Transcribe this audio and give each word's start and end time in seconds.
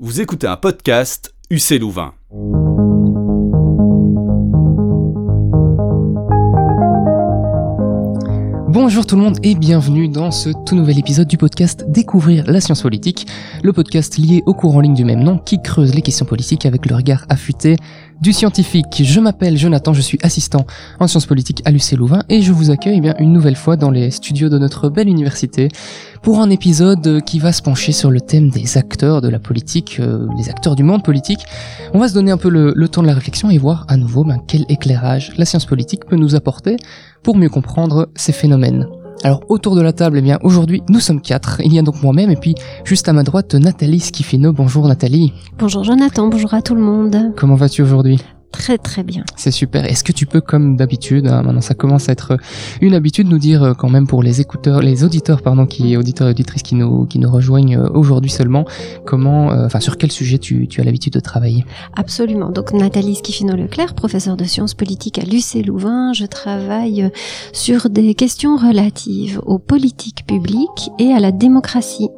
Vous 0.00 0.20
écoutez 0.20 0.46
un 0.46 0.56
podcast 0.56 1.34
UC 1.50 1.80
Louvain. 1.80 2.14
Bonjour 8.68 9.04
tout 9.04 9.16
le 9.16 9.22
monde 9.22 9.38
et 9.42 9.56
bienvenue 9.56 10.08
dans 10.08 10.30
ce 10.30 10.50
tout 10.64 10.76
nouvel 10.76 11.00
épisode 11.00 11.26
du 11.26 11.36
podcast 11.36 11.84
Découvrir 11.88 12.44
la 12.46 12.60
science 12.60 12.82
politique, 12.82 13.26
le 13.64 13.72
podcast 13.72 14.18
lié 14.18 14.44
au 14.46 14.54
cours 14.54 14.76
en 14.76 14.80
ligne 14.80 14.94
du 14.94 15.04
même 15.04 15.24
nom 15.24 15.36
qui 15.36 15.60
creuse 15.60 15.92
les 15.92 16.02
questions 16.02 16.26
politiques 16.26 16.64
avec 16.64 16.86
le 16.86 16.94
regard 16.94 17.26
affûté 17.28 17.74
du 18.20 18.32
scientifique. 18.32 19.02
Je 19.04 19.20
m'appelle 19.20 19.56
Jonathan, 19.56 19.92
je 19.92 20.00
suis 20.00 20.18
assistant 20.22 20.66
en 20.98 21.06
sciences 21.06 21.26
politiques 21.26 21.62
à 21.64 21.70
l'UC 21.70 21.92
Louvain 21.96 22.22
et 22.28 22.42
je 22.42 22.52
vous 22.52 22.70
accueille 22.70 22.96
eh 22.98 23.00
bien 23.00 23.14
une 23.18 23.32
nouvelle 23.32 23.56
fois 23.56 23.76
dans 23.76 23.90
les 23.90 24.10
studios 24.10 24.48
de 24.48 24.58
notre 24.58 24.88
belle 24.88 25.08
université 25.08 25.68
pour 26.22 26.40
un 26.40 26.50
épisode 26.50 27.22
qui 27.24 27.38
va 27.38 27.52
se 27.52 27.62
pencher 27.62 27.92
sur 27.92 28.10
le 28.10 28.20
thème 28.20 28.50
des 28.50 28.76
acteurs 28.76 29.20
de 29.20 29.28
la 29.28 29.38
politique, 29.38 29.98
euh, 30.00 30.26
les 30.36 30.48
acteurs 30.48 30.74
du 30.74 30.82
monde 30.82 31.04
politique. 31.04 31.44
On 31.94 31.98
va 31.98 32.08
se 32.08 32.14
donner 32.14 32.30
un 32.30 32.38
peu 32.38 32.48
le, 32.48 32.88
temps 32.88 33.02
de 33.02 33.06
la 33.06 33.14
réflexion 33.14 33.50
et 33.50 33.58
voir 33.58 33.84
à 33.88 33.96
nouveau 33.96 34.24
ben, 34.24 34.40
quel 34.46 34.64
éclairage 34.68 35.32
la 35.36 35.44
science 35.44 35.66
politique 35.66 36.04
peut 36.06 36.16
nous 36.16 36.34
apporter 36.34 36.76
pour 37.22 37.36
mieux 37.36 37.50
comprendre 37.50 38.08
ces 38.16 38.32
phénomènes. 38.32 38.86
Alors 39.24 39.42
autour 39.48 39.74
de 39.74 39.82
la 39.82 39.92
table, 39.92 40.18
eh 40.18 40.22
bien 40.22 40.38
aujourd'hui 40.42 40.82
nous 40.88 41.00
sommes 41.00 41.20
quatre. 41.20 41.60
Il 41.64 41.72
y 41.72 41.78
a 41.78 41.82
donc 41.82 42.02
moi-même 42.02 42.30
et 42.30 42.36
puis 42.36 42.54
juste 42.84 43.08
à 43.08 43.12
ma 43.12 43.22
droite 43.22 43.54
Nathalie 43.54 44.00
Schifino. 44.00 44.52
Bonjour 44.52 44.86
Nathalie. 44.86 45.32
Bonjour 45.58 45.84
Jonathan, 45.84 46.28
bonjour 46.28 46.54
à 46.54 46.62
tout 46.62 46.74
le 46.74 46.82
monde. 46.82 47.32
Comment 47.36 47.56
vas-tu 47.56 47.82
aujourd'hui? 47.82 48.22
Très 48.52 48.78
très 48.78 49.02
bien. 49.02 49.24
C'est 49.36 49.50
super. 49.50 49.84
Est-ce 49.84 50.02
que 50.02 50.12
tu 50.12 50.24
peux, 50.24 50.40
comme 50.40 50.76
d'habitude, 50.76 51.26
hein, 51.26 51.42
maintenant 51.42 51.60
ça 51.60 51.74
commence 51.74 52.08
à 52.08 52.12
être 52.12 52.36
une 52.80 52.94
habitude, 52.94 53.28
nous 53.28 53.38
dire 53.38 53.62
euh, 53.62 53.74
quand 53.74 53.90
même 53.90 54.06
pour 54.06 54.22
les 54.22 54.40
écouteurs, 54.40 54.80
les 54.80 55.04
auditeurs, 55.04 55.42
pardon, 55.42 55.66
qui 55.66 55.96
auditeurs 55.96 56.28
et 56.28 56.30
auditrices 56.30 56.62
qui 56.62 56.74
nous 56.74 57.04
qui 57.04 57.18
nous 57.18 57.30
rejoignent 57.30 57.76
euh, 57.76 57.90
aujourd'hui 57.90 58.30
seulement, 58.30 58.64
comment, 59.04 59.52
euh, 59.52 59.66
enfin 59.66 59.80
sur 59.80 59.98
quel 59.98 60.10
sujet 60.10 60.38
tu, 60.38 60.66
tu 60.66 60.80
as 60.80 60.84
l'habitude 60.84 61.12
de 61.12 61.20
travailler? 61.20 61.66
Absolument. 61.94 62.50
Donc 62.50 62.72
Nathalie 62.72 63.16
Schifino 63.16 63.54
Leclerc, 63.54 63.94
professeure 63.94 64.36
de 64.36 64.44
sciences 64.44 64.74
politiques 64.74 65.18
à 65.18 65.22
l'UC 65.22 65.66
Louvain, 65.66 66.12
je 66.14 66.24
travaille 66.24 67.10
sur 67.52 67.90
des 67.90 68.14
questions 68.14 68.56
relatives 68.56 69.40
aux 69.44 69.58
politiques 69.58 70.24
publiques 70.26 70.90
et 70.98 71.12
à 71.12 71.20
la 71.20 71.32
démocratie. 71.32 72.08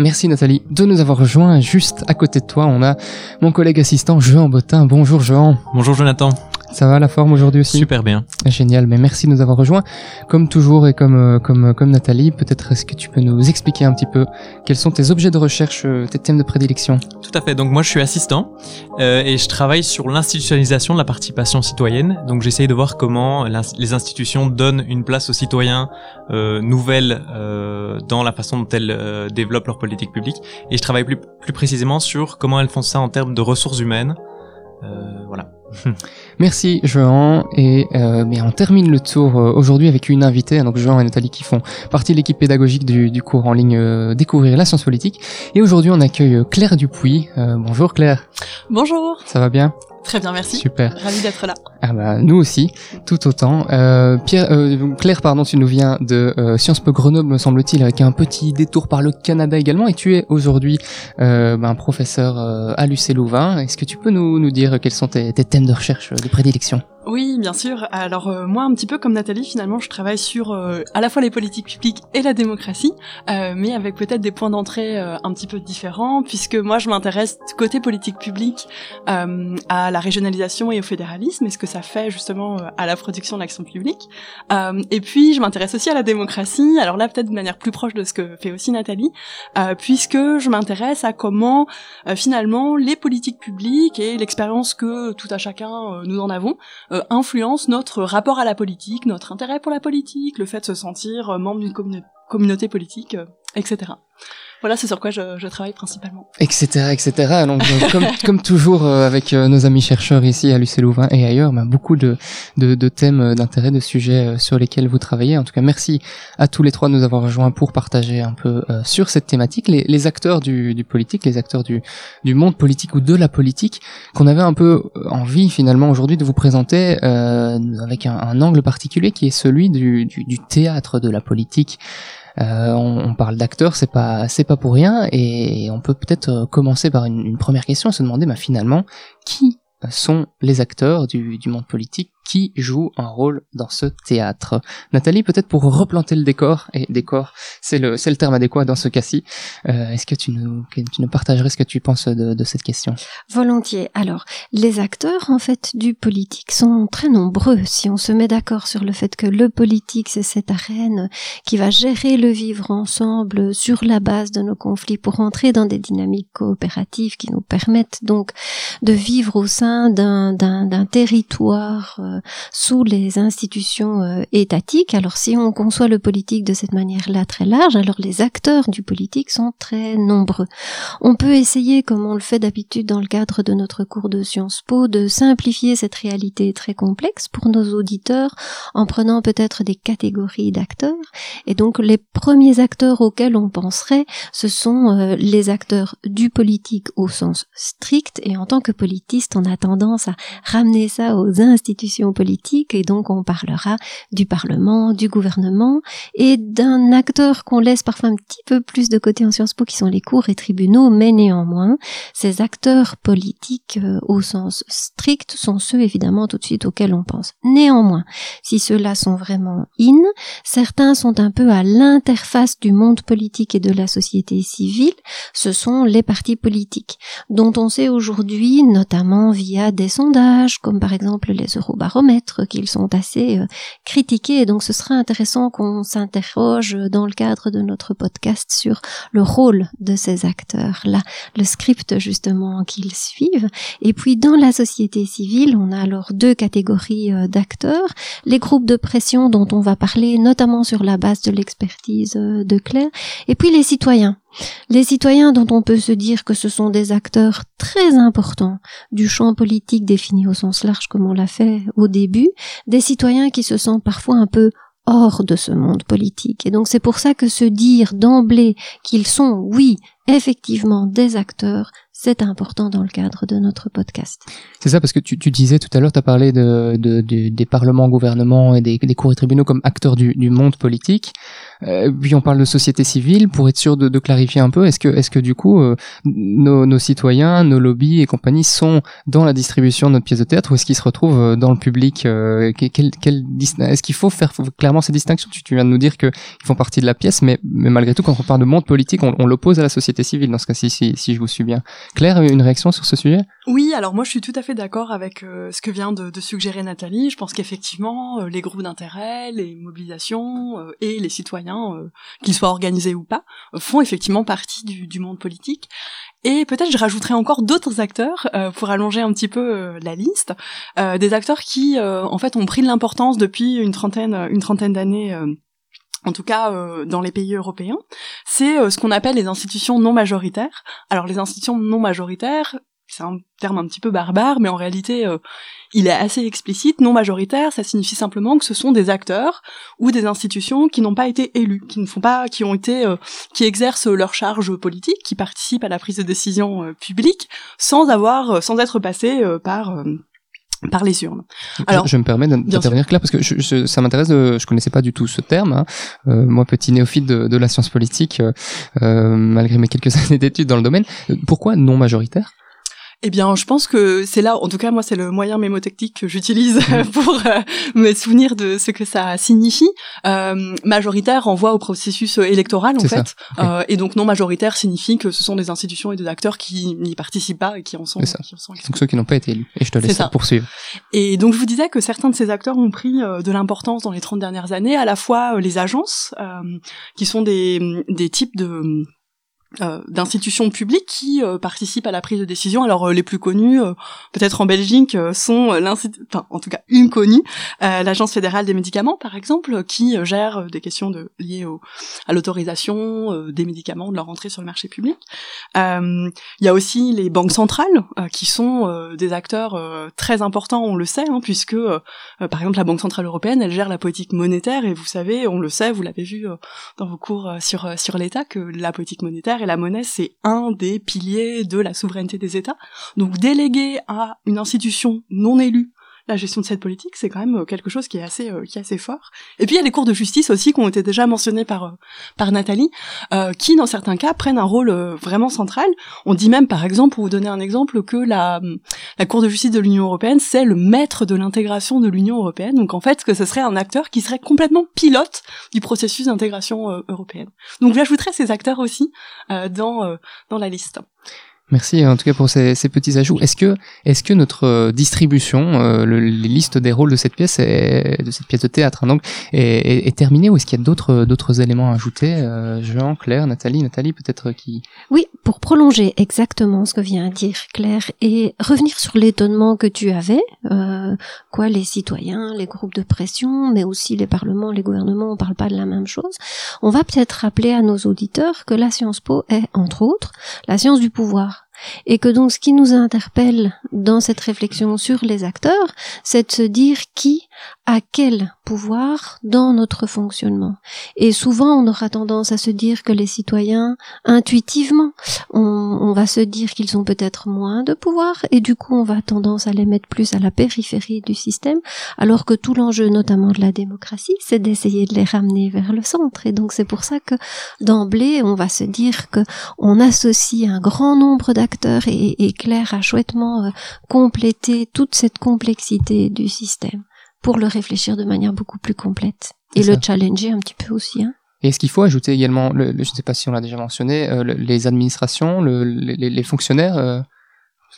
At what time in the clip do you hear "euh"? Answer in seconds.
11.16-11.38, 11.66-11.72, 15.84-16.06, 37.94-38.24, 39.38-39.52, 43.76-44.14, 46.36-46.44, 53.70-54.18, 54.52-54.94, 56.36-56.58, 61.20-61.56, 62.38-62.74, 68.28-68.46, 70.52-70.82, 73.30-73.54, 96.92-97.02, 101.30-101.38, 103.14-103.26, 108.84-109.06, 109.32-109.48, 113.20-113.34, 132.38-132.72, 136.28-136.46, 149.68-149.90, 171.98-172.09, 174.02-174.22, 194.90-195.16, 213.82-213.98, 233.38-233.46, 247.12-247.26, 252.16-252.44, 281.62-281.92, 285.60-285.76, 291.20-291.36, 292.06-292.50, 305.24-305.50, 308.20-308.28, 310.58-310.72, 326.52-326.84, 328.58-328.70, 335.06-335.18, 342.86-342.96, 356.06-356.26, 358.20-358.32, 358.82-359.16, 367.24-367.40, 370.06-370.54, 372.18-372.24, 373.38-373.64, 389.60-389.82, 391.24-391.36, 392.88-392.92, 393.60-393.74, 427.36-427.44, 428.30-428.44, 431.64-431.70, 454.44-454.72, 455.60-455.84, 462.14-462.62, 470.50-470.94, 513.44-513.50, 524.10-524.22, 526.78-527.00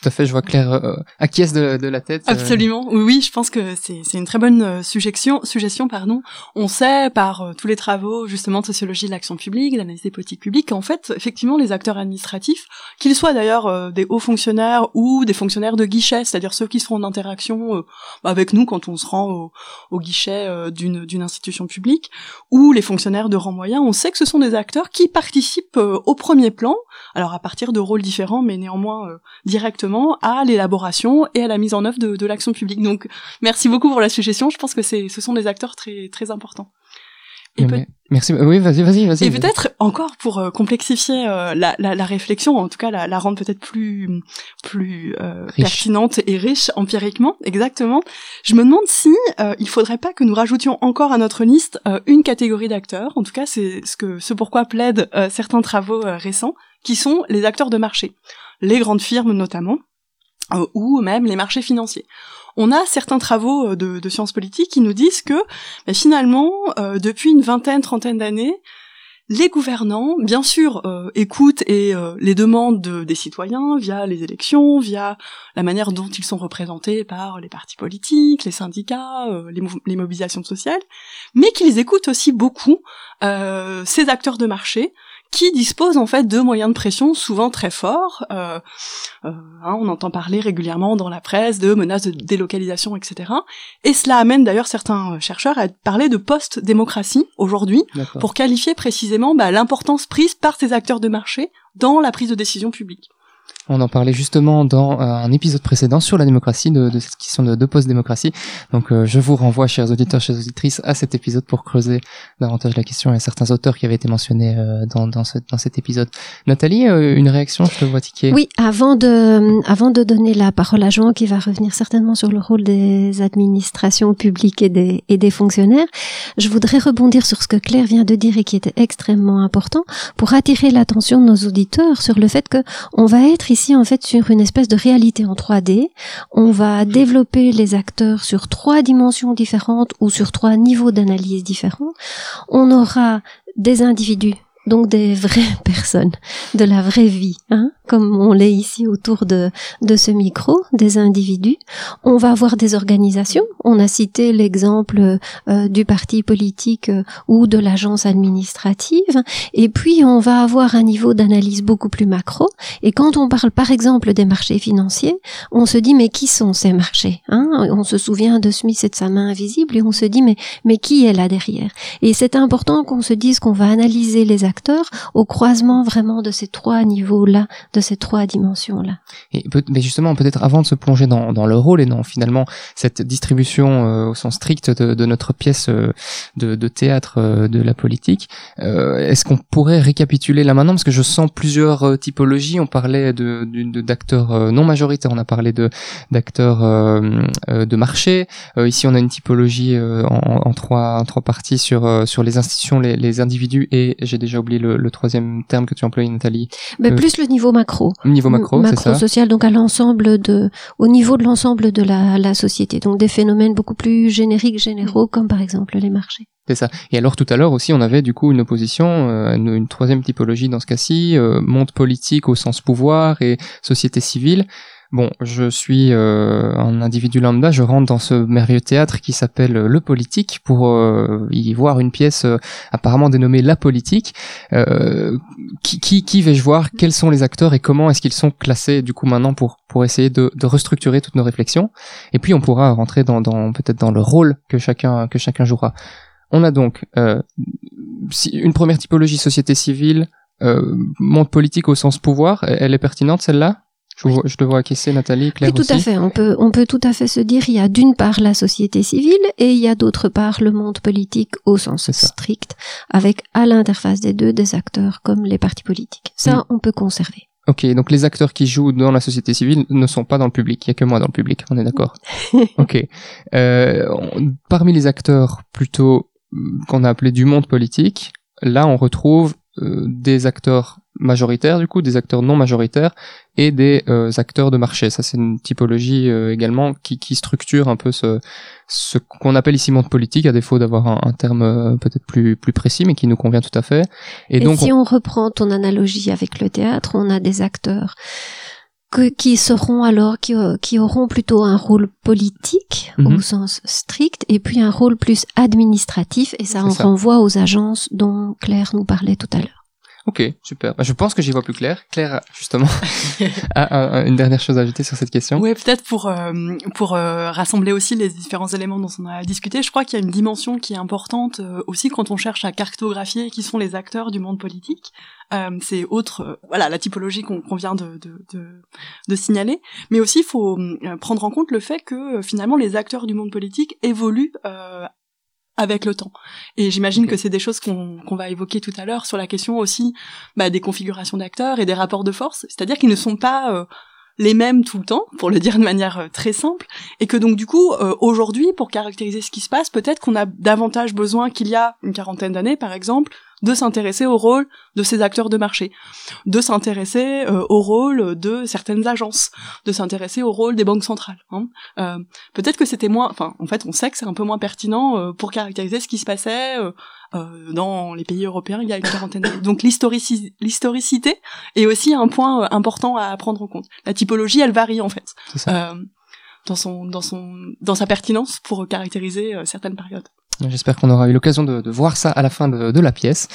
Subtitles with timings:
[0.01, 2.23] Tout à fait, je vois Claire euh, acquiesce de, la tête.
[2.27, 2.87] euh, Absolument.
[2.91, 5.41] Oui, je pense que c'est une très bonne euh, suggestion.
[5.89, 6.21] Pardon.
[6.55, 10.41] On sait par tous les travaux justement de sociologie de l'action publique, d'analyse des politiques
[10.41, 12.65] publiques, qu'en fait, effectivement, les acteurs administratifs,
[12.99, 16.95] qu'ils soient d'ailleurs des hauts fonctionnaires ou des fonctionnaires de guichet, c'est-à-dire ceux qui seront
[16.95, 17.83] en interaction
[18.23, 19.51] avec nous quand on se rend au,
[19.91, 22.09] au guichet d'une institution publique,
[22.51, 25.77] ou les fonctionnaires de rang moyen, on sait que ce sont des acteurs qui participent
[25.77, 26.75] au premier plan,
[27.15, 29.17] alors à partir de rôles différents, mais néanmoins euh,
[29.83, 32.81] directement à l'élaboration et à la mise en œuvre de, de l'action publique.
[32.81, 33.07] Donc,
[33.41, 34.49] merci beaucoup pour la suggestion.
[34.49, 36.71] Je pense que c'est, ce sont des acteurs très, très importants.
[37.57, 37.67] Et,
[38.09, 38.33] Merci.
[38.33, 39.25] Oui, vas-y, vas-y, vas-y.
[39.25, 43.07] et peut-être encore pour euh, complexifier euh, la, la, la réflexion, en tout cas la,
[43.07, 44.21] la rendre peut-être plus,
[44.63, 48.01] plus euh, pertinente et riche empiriquement, exactement.
[48.43, 49.15] Je me demande si
[49.59, 53.11] il faudrait pas que nous rajoutions encore à notre liste une catégorie d'acteurs.
[53.15, 57.45] En tout cas, c'est ce que ce pourquoi plaident certains travaux récents, qui sont les
[57.45, 58.13] acteurs de marché,
[58.63, 59.77] les grandes firmes notamment,
[60.53, 62.05] euh, ou même les marchés financiers.
[62.55, 65.39] On a certains travaux euh, de, de sciences politiques qui nous disent que
[65.85, 68.55] ben, finalement, euh, depuis une vingtaine, trentaine d'années,
[69.29, 70.81] les gouvernants, bien sûr,
[71.15, 75.17] écoutent et les demandes de- des citoyens via les élections, via
[75.55, 80.81] la manière dont ils sont représentés par les partis politiques, les syndicats, les, mobilisations sociales,
[81.35, 82.79] mais qu'ils écoutent aussi beaucoup
[83.21, 84.93] ces acteurs de marché
[85.33, 88.23] qui disposent en fait de moyens de pression souvent très forts.
[88.31, 88.59] Euh,
[89.25, 89.31] euh,
[89.63, 93.33] hein, on entend parler régulièrement dans la presse de menaces de délocalisation, etc.
[93.83, 97.83] Et cela amène d'ailleurs certains chercheurs à parler de post-démocratie aujourd'hui
[98.19, 102.35] pour qualifier précisément bah, l'importance prise par ces acteurs de marché dans la prise de
[102.35, 103.09] décision publique.
[103.69, 107.15] On en parlait justement dans euh, un épisode précédent sur la démocratie, de, de cette
[107.15, 108.33] question de, de post-démocratie.
[108.73, 112.01] Donc euh, je vous renvoie, chers auditeurs, chères auditrices, à cet épisode pour creuser
[112.41, 113.11] davantage la question.
[113.11, 116.09] A certains auteurs qui avaient été mentionnés euh, dans, dans, dans cet épisode.
[116.45, 118.33] Nathalie, euh, une réaction, je te vois tiquer.
[118.33, 122.31] Oui, avant de, avant de donner la parole à Jean, qui va revenir certainement sur
[122.31, 125.87] le rôle des administrations publiques et des, et des fonctionnaires,
[126.37, 129.83] je voudrais rebondir sur ce que Claire vient de dire et qui était extrêmement important
[130.17, 132.57] pour attirer l'attention de nos auditeurs sur le fait que
[132.93, 135.89] on va être ici en fait sur une espèce de réalité en 3D.
[136.31, 141.93] On va développer les acteurs sur trois dimensions différentes ou sur trois niveaux d'analyse différents.
[142.49, 143.21] On aura
[143.55, 144.35] des individus
[144.67, 146.11] donc des vraies personnes,
[146.53, 149.51] de la vraie vie, hein, comme on l'est ici autour de,
[149.81, 151.57] de ce micro, des individus.
[152.03, 153.45] On va avoir des organisations.
[153.63, 155.17] On a cité l'exemple
[155.49, 159.21] euh, du parti politique euh, ou de l'agence administrative.
[159.53, 162.49] Et puis, on va avoir un niveau d'analyse beaucoup plus macro.
[162.81, 165.17] Et quand on parle, par exemple, des marchés financiers,
[165.51, 167.47] on se dit, mais qui sont ces marchés hein?
[167.71, 170.35] On se souvient de Smith et de sa main invisible et on se dit, mais,
[170.63, 171.71] mais qui est là derrière?
[172.01, 174.45] Et c'est important qu'on se dise qu'on va analyser les
[175.13, 178.99] au croisement vraiment de ces trois niveaux-là, de ces trois dimensions-là.
[179.69, 182.45] Mais justement, peut-être avant de se plonger dans, dans le rôle et dans finalement
[182.75, 185.93] cette distribution euh, au sens strict de, notre pièce euh,
[186.35, 190.73] de, théâtre euh, de la politique, est-ce qu'on pourrait récapituler là maintenant?
[190.73, 192.59] Parce que je sens plusieurs typologies.
[192.59, 195.53] On parlait d'acteurs non majoritaires, on a parlé
[196.11, 198.27] d'acteurs de marché.
[198.57, 203.67] Ici, on a une typologie en, trois parties sur sur les institutions, les, les individus
[203.71, 206.47] et j'ai déjà oublié le, le troisième terme que tu emploies, Nathalie.
[206.79, 207.91] Mais Euh, plus le niveau macro.
[208.05, 208.93] Niveau macro, c'est ça.
[208.95, 212.79] social, donc à l'ensemble de, au niveau de l'ensemble de la, la société.
[212.79, 216.25] Donc des phénomènes beaucoup plus génériques, généraux, comme par exemple les marchés.
[216.47, 216.67] C'est ça.
[216.91, 219.67] Et alors tout à l'heure aussi, on avait du coup une opposition, euh, une, une
[219.69, 224.45] troisième typologie dans ce cas-ci, euh, monde politique au sens pouvoir et société civile.
[224.93, 229.57] Bon, je suis euh, un individu lambda, je rentre dans ce merveilleux théâtre qui s'appelle
[229.57, 232.37] euh, Le Politique pour euh, y voir une pièce euh,
[232.71, 234.13] apparemment dénommée La Politique.
[235.63, 236.69] Qui, vais-je voir?
[236.77, 239.83] Quels sont les acteurs et comment est-ce qu'ils sont classés du coup maintenant pour, pour
[239.83, 241.71] essayer de, restructurer toutes nos réflexions?
[242.13, 245.43] Et puis on pourra rentrer dans, dans peut-être dans le rôle que chacun, que chacun
[245.43, 245.73] jouera.
[246.29, 250.07] On a donc une première typologie société civile,
[250.99, 252.43] monde politique au sens pouvoir.
[252.43, 253.63] Elle est pertinente celle-là?
[253.95, 255.73] Je, vois, je te vois acquiescer, Nathalie, Claire Oui, tout aussi.
[255.73, 255.97] à fait.
[255.97, 258.33] On peut, on peut tout à fait se dire, il y a d'une part la
[258.33, 262.55] société civile et il y a d'autre part le monde politique au sens strict,
[262.89, 266.11] avec à l'interface des deux des acteurs comme les partis politiques.
[266.15, 266.43] Ça, Mm.
[266.49, 267.23] on peut conserver.
[267.47, 270.31] Ok, donc les acteurs qui jouent dans la société civile ne sont pas dans le
[270.31, 270.65] public.
[270.65, 271.93] Il y a que moi dans le public, on est d'accord.
[272.57, 272.87] ok.
[273.33, 273.85] Euh,
[274.15, 279.35] on- parmi les acteurs plutôt mm, qu'on a appelés du monde politique, là on retrouve
[279.61, 282.93] euh, des acteurs majoritaires du coup, des acteurs non majoritaires
[283.37, 284.89] et des euh, acteurs de marché.
[284.89, 288.19] Ça c'est une typologie euh, également qui, qui structure un peu ce,
[288.67, 292.35] ce qu'on appelle ici monde politique, à défaut d'avoir un, un terme euh, peut-être plus
[292.35, 293.83] plus précis, mais qui nous convient tout à fait.
[294.29, 294.83] Et, Et, donc si on...
[294.83, 297.95] reprend ton analogie avec le théâtre, on a des acteurs
[298.91, 303.15] que, qui seront alors, qui, euh, qui auront plutôt un rôle politique Mhm.
[303.15, 306.83] au sens strict, et puis un rôle plus administratif, et ça ça.
[306.83, 309.62] renvoie aux agences dont Claire nous parlait tout à l'heure.
[310.05, 310.75] Ok, super.
[310.75, 311.87] Bah, je pense que j'y vois plus clair.
[311.87, 312.67] Claire, justement,
[313.55, 313.63] a
[313.99, 315.39] a une dernière chose à ajouter sur cette question.
[315.39, 319.63] Ouais, peut-être pour euh, pour euh, rassembler aussi les différents éléments dont on a discuté.
[319.63, 322.43] Je crois qu'il y a une dimension qui est importante euh, aussi quand on cherche
[322.43, 324.91] à cartographier qui sont les acteurs du monde politique.
[325.61, 328.61] C'est autre, voilà, la typologie qu'on vient de, de, de,
[329.07, 329.61] de signaler.
[329.89, 330.59] Mais aussi, il faut
[331.01, 334.31] prendre en compte le fait que finalement les acteurs du monde politique évoluent.
[335.55, 336.11] Avec le temps.
[336.57, 339.27] Et j'imagine que c'est des choses qu'on qu'on va évoquer tout à l'heure sur la
[339.27, 339.93] question aussi
[340.35, 342.47] bah, des configurations d'acteurs et des rapports de force.
[342.49, 343.65] C'est-à-dire qu'ils ne sont pas euh,
[344.17, 346.67] les mêmes tout le temps, pour le dire de manière euh, très simple,
[346.99, 350.15] et que donc du coup, euh, aujourd'hui, pour caractériser ce qui se passe, peut-être qu'on
[350.15, 353.11] a davantage besoin qu'il y a une quarantaine d'années, par exemple,
[353.43, 355.71] de s'intéresser au rôle de ces acteurs de marché,
[356.25, 359.31] de s'intéresser euh, au rôle de certaines agences,
[359.65, 361.19] de s'intéresser au rôle des banques centrales.
[361.29, 361.47] hein.
[361.77, 361.99] Euh,
[362.33, 364.97] peut-être que c'était moins, enfin, en fait, on sait que c'est un peu moins pertinent
[364.97, 366.57] euh, pour caractériser ce qui se passait
[367.15, 369.41] euh, dans les pays européens il y a une quarantaine d'années.
[369.41, 371.15] Donc l'historici- l'historicité
[371.55, 373.65] est aussi un point euh, important à prendre en compte.
[373.85, 375.13] La typologie, elle varie en fait
[375.47, 375.73] euh,
[376.47, 380.07] dans son dans son dans sa pertinence pour caractériser euh, certaines périodes.
[380.49, 382.91] J'espère qu'on aura eu l'occasion de, de voir ça à la fin de, de la
[382.91, 383.27] pièce.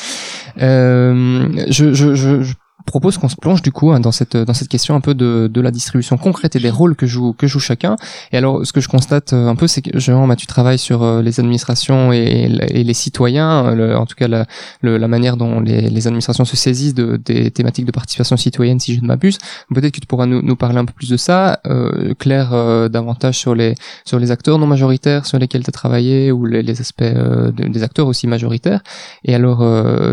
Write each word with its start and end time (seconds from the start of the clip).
Euh, 0.61 1.49
je, 1.69 1.95
je, 1.95 2.15
je, 2.15 2.43
je 2.43 2.55
propose 2.91 3.19
qu'on 3.19 3.29
se 3.29 3.37
plonge 3.37 3.63
du 3.63 3.73
coup 3.73 3.93
hein, 3.93 4.01
dans 4.01 4.13
cette 4.13 4.37
dans 4.37 4.55
cette 4.55 4.69
question 4.69 4.95
un 4.95 5.01
peu 5.01 5.15
de, 5.15 5.49
de 5.53 5.61
la 5.61 5.71
distribution 5.71 6.17
concrète 6.17 6.57
et 6.57 6.61
des 6.61 6.71
rôles 6.71 6.97
que 6.97 7.07
joue 7.07 7.33
que 7.33 7.47
joue 7.47 7.61
chacun. 7.61 7.97
Et 8.33 8.37
alors, 8.37 8.65
ce 8.67 8.73
que 8.73 8.81
je 8.81 8.89
constate 8.89 9.33
euh, 9.33 9.49
un 9.49 9.57
peu, 9.57 9.67
c'est 9.67 9.83
que 9.83 9.99
Jean, 9.99 10.27
bah, 10.27 10.37
tu 10.37 10.47
travailles 10.47 10.79
sur 10.79 11.03
euh, 11.03 11.23
les 11.23 11.41
administrations 11.41 12.13
et, 12.13 12.49
les 12.49 12.95
citoyens, 12.95 13.67
euh, 13.67 13.75
le- 13.75 13.97
en 13.97 14.07
tout 14.07 14.15
cas 14.17 14.29
la, 14.29 14.47
le- 14.81 14.99
la 14.99 15.09
manière 15.09 15.37
dont 15.37 15.61
les, 15.61 15.89
les 15.91 16.07
administrations 16.07 16.45
se 16.45 16.57
saisissent 16.57 16.95
de, 16.95 17.17
des 17.25 17.51
thématiques 17.51 17.85
de 17.87 17.93
participation 17.93 18.37
citoyenne, 18.37 18.81
si 18.81 18.95
je 18.95 19.01
ne 19.03 19.07
m'abuse. 19.07 19.39
Peut-être 19.75 19.95
que 19.95 20.01
tu 20.01 20.07
pourras 20.07 20.27
nous, 20.27 20.43
nous 20.43 20.57
parler 20.57 20.79
un 20.79 20.85
peu 20.85 20.93
plus 20.95 21.09
de 21.11 21.17
ça, 21.17 21.61
euh, 21.67 22.15
Claire, 22.19 22.53
euh, 22.53 22.89
davantage 22.89 23.37
sur 23.39 23.55
les 23.55 23.75
sur 24.05 24.19
les 24.19 24.31
acteurs 24.31 24.59
non 24.59 24.67
majoritaires 24.67 25.27
sur 25.27 25.39
lesquels 25.39 25.63
tu 25.65 25.71
as 25.71 25.73
travaillé 25.73 26.33
ou 26.33 26.47
les, 26.47 26.63
les 26.63 26.81
aspects 26.81 27.03
euh, 27.03 27.51
de- 27.53 27.69
des 27.69 27.83
acteurs 27.83 28.07
aussi 28.07 28.27
majoritaires. 28.27 28.83
Et 29.25 29.35
alors, 29.35 29.61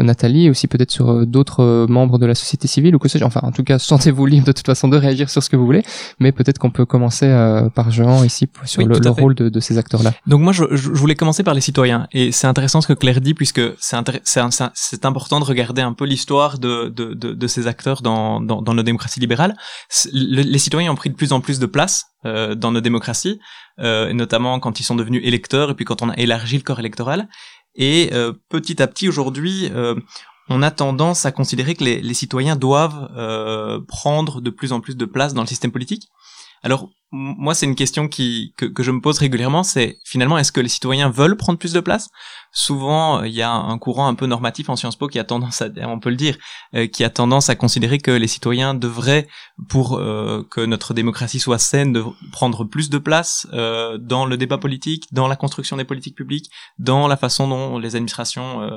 Nathalie, 0.03 0.50
aussi 0.50 0.67
peut-être 0.67 0.91
sur 0.91 1.25
d'autres 1.25 1.86
membres 1.89 2.17
de 2.17 2.25
la 2.25 2.36
société 2.36 2.64
civile 2.67 2.95
ou 2.95 3.00
que 3.00 3.07
sais-je. 3.07 3.24
Enfin, 3.24 3.41
en 3.43 3.51
tout 3.51 3.63
cas, 3.63 3.79
sentez-vous 3.91 4.25
libre 4.25 4.45
de 4.48 4.51
toute 4.51 4.65
façon 4.65 4.88
de 4.88 4.98
réagir 4.98 5.29
sur 5.29 5.41
ce 5.43 5.50
que 5.50 5.55
vous 5.55 5.65
voulez. 5.65 5.84
Mais 6.19 6.31
peut-être 6.31 6.57
qu'on 6.60 6.72
peut 6.72 6.86
commencer 6.86 7.25
euh, 7.27 7.69
par 7.69 7.91
Jean 7.91 8.24
ici 8.24 8.48
sur 8.65 8.81
Oui, 8.84 8.88
le, 8.88 9.10
rôle 9.10 9.36
de, 9.36 9.50
de 9.50 9.60
ces 9.60 9.78
acteurs-là. 9.78 10.13
Donc 10.28 10.41
moi, 10.41 10.54
je, 10.54 10.63
je 10.71 10.89
voulais 10.89 11.15
commencer 11.15 11.43
par 11.43 11.54
les 11.54 11.62
citoyens. 11.62 12.08
Et 12.12 12.32
c'est 12.32 12.47
intéressant 12.47 12.82
ce 12.82 12.88
que 12.88 12.93
Claire 12.93 13.21
dit, 13.21 13.34
puisque 13.34 13.62
c'est 13.80 15.06
important 15.06 15.39
de 15.39 15.45
regarder 15.45 15.82
un 15.82 15.93
peu 15.93 16.06
l'histoire 16.06 16.60
de, 16.60 16.89
de, 16.89 17.13
de, 17.13 17.34
de 17.34 17.47
ces 17.47 17.67
acteurs 17.67 18.01
dans, 18.01 18.41
dans, 18.41 18.62
dans 18.62 18.73
nos 18.73 18.84
démocraties 18.84 19.19
libérales. 19.19 19.56
Le- 20.13 20.41
les 20.41 20.58
citoyens 20.60 20.91
ont 20.91 20.95
pris 20.95 21.10
de 21.10 21.15
plus 21.15 21.34
en 21.34 21.41
plus 21.41 21.60
de 21.60 21.65
place 21.65 22.06
euh, 22.25 22.56
dans 22.56 22.71
nos 22.71 22.82
démocraties, 22.82 23.39
euh, 23.80 24.13
notamment 24.13 24.60
quand 24.60 24.80
ils 24.80 24.84
sont 24.84 24.95
devenus 24.95 25.21
électeurs, 25.23 25.71
et 25.71 25.73
puis 25.75 25.86
quand 25.86 26.01
on 26.01 26.10
a 26.10 26.15
élargi 26.17 26.58
le 26.58 26.63
corps 26.63 26.80
électoral. 26.80 27.28
Et 27.75 28.10
euh, 28.13 28.32
petit 28.49 28.82
à 28.82 28.88
petit, 28.88 29.10
aujourd'hui, 29.10 29.69
euh, 29.73 29.95
on 30.49 30.62
a 30.62 30.71
tendance 30.71 31.25
à 31.25 31.31
considérer 31.31 31.75
que 31.75 31.84
les, 31.84 32.13
citoyens 32.13 32.55
doivent 32.55 33.10
euh, 33.15 33.79
prendre 33.88 34.41
de 34.41 34.49
plus 34.49 34.71
en 34.71 34.79
plus 34.79 34.95
de 34.95 35.05
place 35.05 35.34
dans 35.34 35.41
le 35.41 35.47
système 35.47 35.71
politique. 35.71 36.08
Alors, 36.63 36.89
moi, 37.12 37.53
c'est 37.53 37.65
une 37.65 37.75
question 37.75 38.10
que, 38.10 38.84
je 38.84 38.91
me 38.91 38.99
pose 38.99 39.19
régulièrement, 39.19 39.63
c'est 39.63 39.99
finalement, 40.03 40.38
est-ce 40.38 40.51
que 40.51 40.60
les 40.60 40.67
citoyens 40.67 41.10
veulent 41.10 41.38
prendre 41.38 41.58
plus 41.58 41.71
de 41.71 41.79
place? 41.79 42.10
Souvent, 42.51 43.19
euh, 43.19 43.27
il 43.27 43.34
y 43.34 43.41
a 43.41 43.51
un 43.51 43.77
courant 43.77 44.08
un 44.08 44.15
peu 44.15 44.25
normatif 44.25 44.69
en 44.69 44.75
Sciences 44.75 44.95
Po 44.95 45.08
qui 45.08 45.19
a 45.19 45.23
tendance 45.23 45.62
à, 45.62 45.69
on 45.84 45.99
peut 45.99 46.10
le 46.10 46.15
dire, 46.15 46.38
euh, 46.73 46.88
qui 46.88 47.03
a 47.03 47.10
tendance 47.10 47.49
à 47.49 47.55
considérer 47.55 47.99
que 47.99 48.12
les 48.12 48.27
citoyens 48.27 48.73
devraient, 48.73 49.27
pour 49.69 49.97
euh, 49.97 50.45
que 50.49 50.62
notre 50.62 50.93
démocratie 50.93 51.39
soit 51.39 51.60
saine, 51.60 51.93
de 51.93 52.03
prendre 52.31 52.65
plus 52.65 52.89
de 52.89 52.97
place 52.97 53.47
dans 53.51 54.25
le 54.25 54.36
débat 54.36 54.58
politique, 54.58 55.05
dans 55.12 55.27
la 55.27 55.36
construction 55.36 55.77
des 55.77 55.86
politiques 55.86 56.15
publiques, 56.15 56.49
dans 56.79 57.08
la 57.08 57.15
façon 57.15 57.47
dont 57.47 57.77
les 57.77 57.95
administrations 57.95 58.67